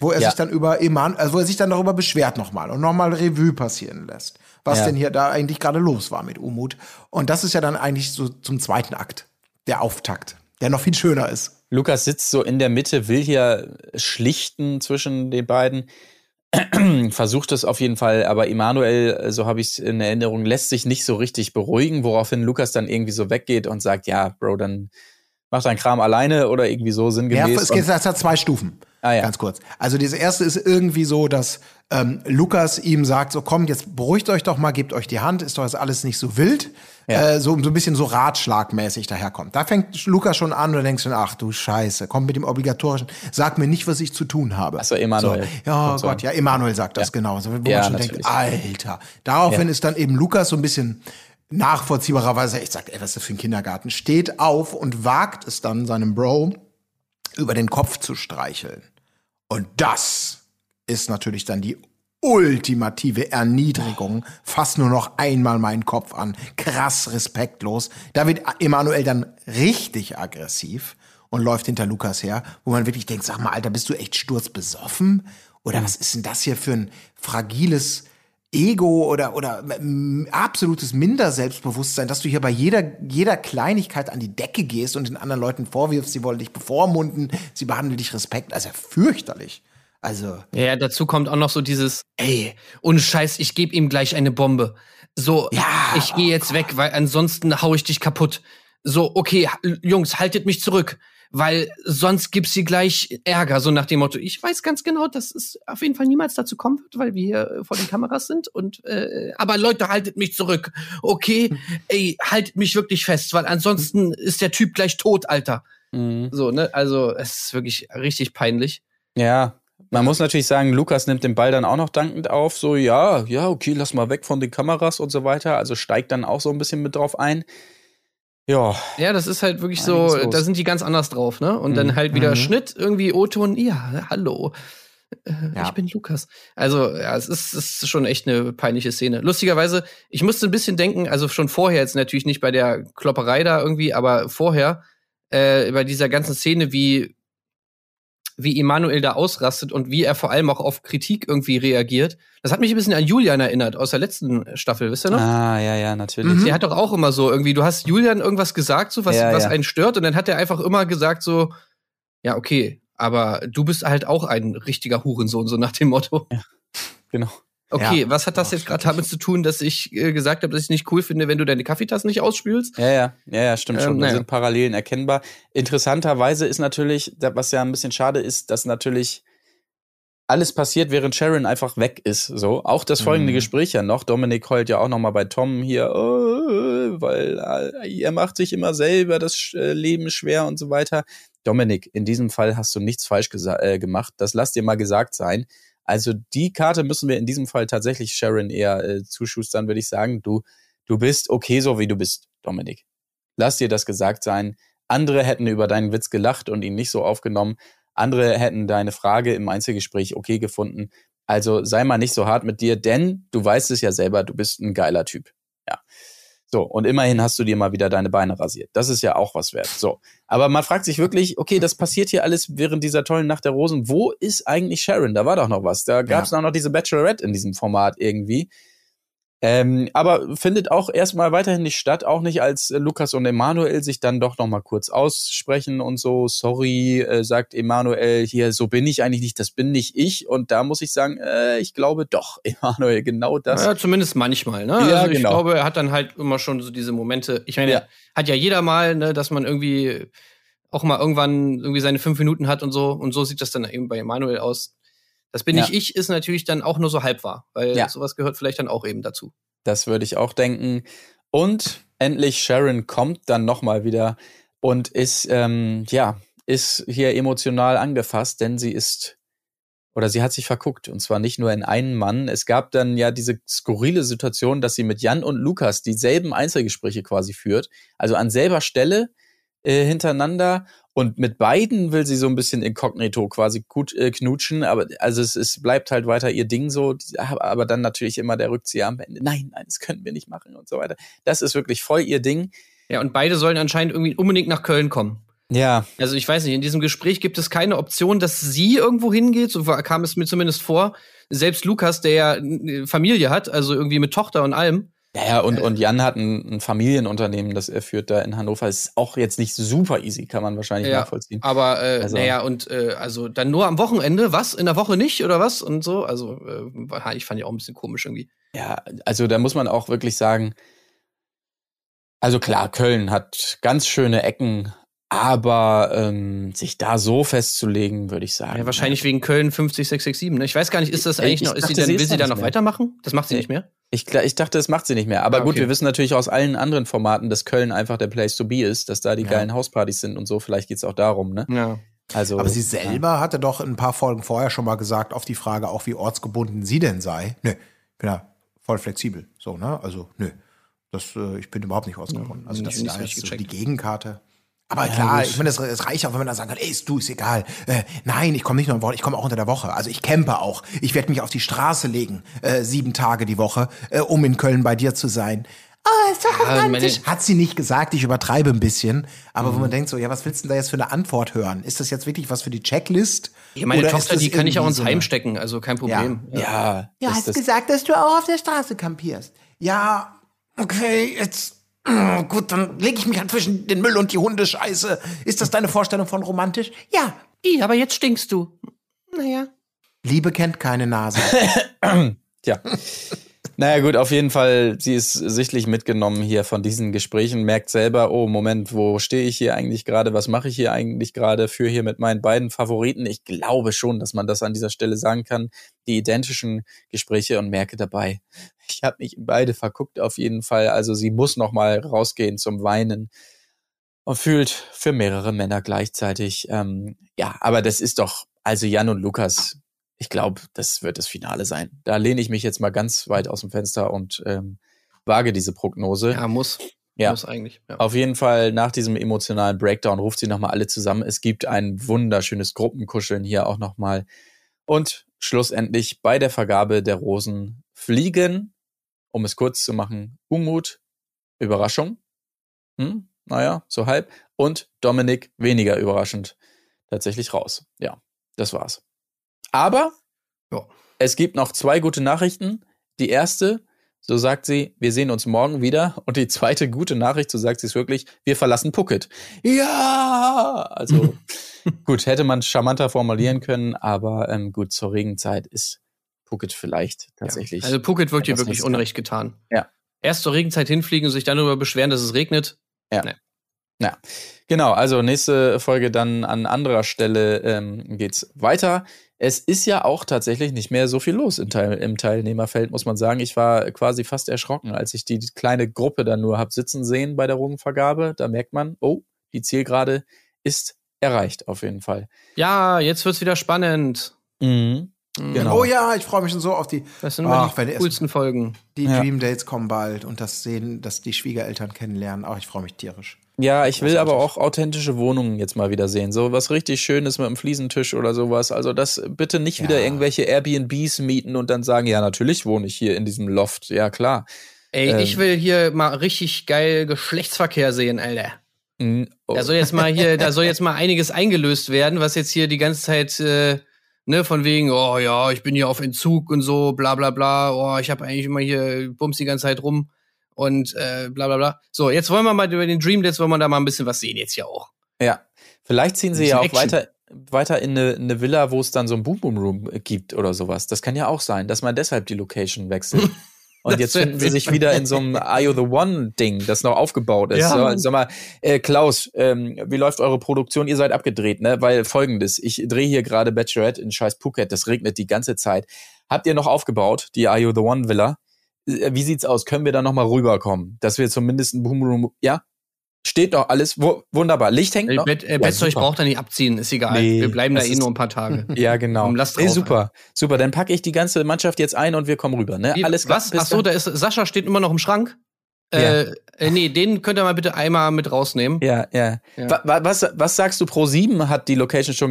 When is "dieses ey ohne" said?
91.60-93.00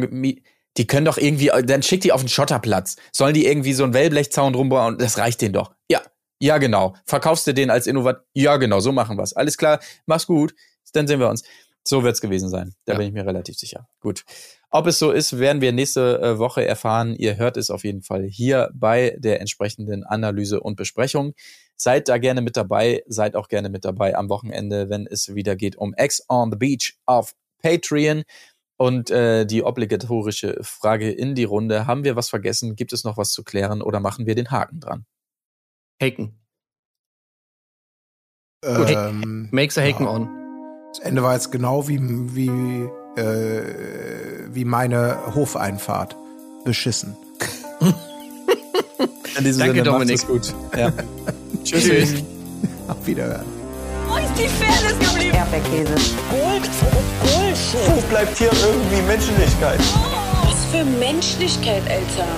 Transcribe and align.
Die 0.78 0.86
können 0.86 1.04
doch 1.06 1.16
irgendwie, 1.18 1.50
dann 1.64 1.82
schick 1.82 2.02
die 2.02 2.12
auf 2.12 2.20
den 2.20 2.28
Schotterplatz. 2.28 2.96
Sollen 3.12 3.34
die 3.34 3.46
irgendwie 3.46 3.72
so 3.72 3.84
einen 3.84 3.94
Wellblechzaun 3.94 4.54
rumbauen? 4.54 4.98
Das 4.98 5.16
reicht 5.18 5.40
denen 5.40 5.54
doch. 5.54 5.72
Ja, 5.90 6.00
ja, 6.40 6.58
genau. 6.58 6.94
Verkaufst 7.06 7.46
du 7.46 7.54
den 7.54 7.70
als 7.70 7.86
Innovat? 7.86 8.22
Ja, 8.34 8.58
genau, 8.58 8.80
so 8.80 8.92
machen 8.92 9.16
wir's. 9.16 9.32
Alles 9.32 9.56
klar, 9.56 9.80
mach's 10.04 10.26
gut. 10.26 10.54
Dann 10.96 11.06
sehen 11.06 11.20
wir 11.20 11.28
uns. 11.28 11.44
So 11.84 12.02
wird's 12.02 12.20
gewesen 12.20 12.48
sein. 12.48 12.74
Da 12.84 12.94
Ja. 12.94 12.98
bin 12.98 13.06
ich 13.08 13.12
mir 13.12 13.24
relativ 13.24 13.56
sicher. 13.56 13.88
Gut. 14.00 14.24
Ob 14.70 14.88
es 14.88 14.98
so 14.98 15.12
ist, 15.12 15.38
werden 15.38 15.60
wir 15.62 15.70
nächste 15.72 16.18
äh, 16.20 16.38
Woche 16.38 16.64
erfahren. 16.66 17.14
Ihr 17.14 17.36
hört 17.36 17.56
es 17.56 17.70
auf 17.70 17.84
jeden 17.84 18.02
Fall 18.02 18.24
hier 18.24 18.70
bei 18.74 19.16
der 19.20 19.40
entsprechenden 19.40 20.02
Analyse 20.02 20.60
und 20.60 20.74
Besprechung. 20.74 21.34
Seid 21.76 22.08
da 22.08 22.18
gerne 22.18 22.40
mit 22.40 22.56
dabei, 22.56 23.04
seid 23.06 23.36
auch 23.36 23.46
gerne 23.48 23.68
mit 23.68 23.84
dabei 23.84 24.16
am 24.16 24.28
Wochenende, 24.28 24.88
wenn 24.90 25.06
es 25.06 25.34
wieder 25.34 25.54
geht 25.54 25.76
um 25.76 25.94
X 25.96 26.24
on 26.28 26.50
the 26.50 26.56
Beach 26.58 26.98
auf 27.06 27.34
Patreon. 27.62 28.24
Und 28.78 29.10
äh, 29.10 29.46
die 29.46 29.62
obligatorische 29.62 30.58
Frage 30.62 31.10
in 31.10 31.34
die 31.34 31.44
Runde. 31.44 31.86
Haben 31.86 32.04
wir 32.04 32.14
was 32.16 32.28
vergessen? 32.28 32.74
Gibt 32.76 32.92
es 32.92 33.04
noch 33.04 33.16
was 33.16 33.30
zu 33.30 33.42
klären 33.44 33.80
oder 33.80 34.00
machen 34.00 34.26
wir 34.26 34.34
den 34.34 34.50
Haken 34.50 34.80
dran? 34.80 35.06
Haken. 36.02 36.38
Gut. 38.62 38.90
Ähm, 38.90 39.48
Makes 39.52 39.78
a 39.78 39.82
Haken 39.82 40.04
Ja. 40.04 40.10
on. 40.10 40.45
Das 40.90 40.98
Ende 41.00 41.22
war 41.22 41.34
jetzt 41.34 41.52
genau 41.52 41.88
wie, 41.88 41.98
wie, 42.02 42.88
äh, 43.20 43.62
wie 44.48 44.64
meine 44.64 45.18
Hofeinfahrt. 45.34 46.16
Beschissen. 46.64 47.16
In 49.38 49.44
diesem 49.44 49.60
Danke, 49.60 49.76
macht's 49.84 49.90
Dominik. 49.92 50.16
es 50.16 50.26
gut. 50.26 50.54
Ja. 50.76 50.92
Tschüss. 51.64 51.84
Tschüss. 51.84 52.14
Auf 52.88 53.06
Wiederhören. 53.06 53.44
Wo 54.08 54.16
ist 54.16 54.32
die 54.38 54.48
Fairness 54.48 54.98
geblieben? 54.98 55.36
Erdbeerkäse. 55.36 55.94
Gold, 56.30 56.70
Bullshit. 57.22 57.96
Wo 57.96 58.00
bleibt 58.08 58.36
hier 58.38 58.50
irgendwie 58.52 59.02
Menschlichkeit? 59.06 59.78
Was 60.44 60.64
für 60.72 60.84
Menschlichkeit, 60.84 61.82
Alter. 61.88 62.28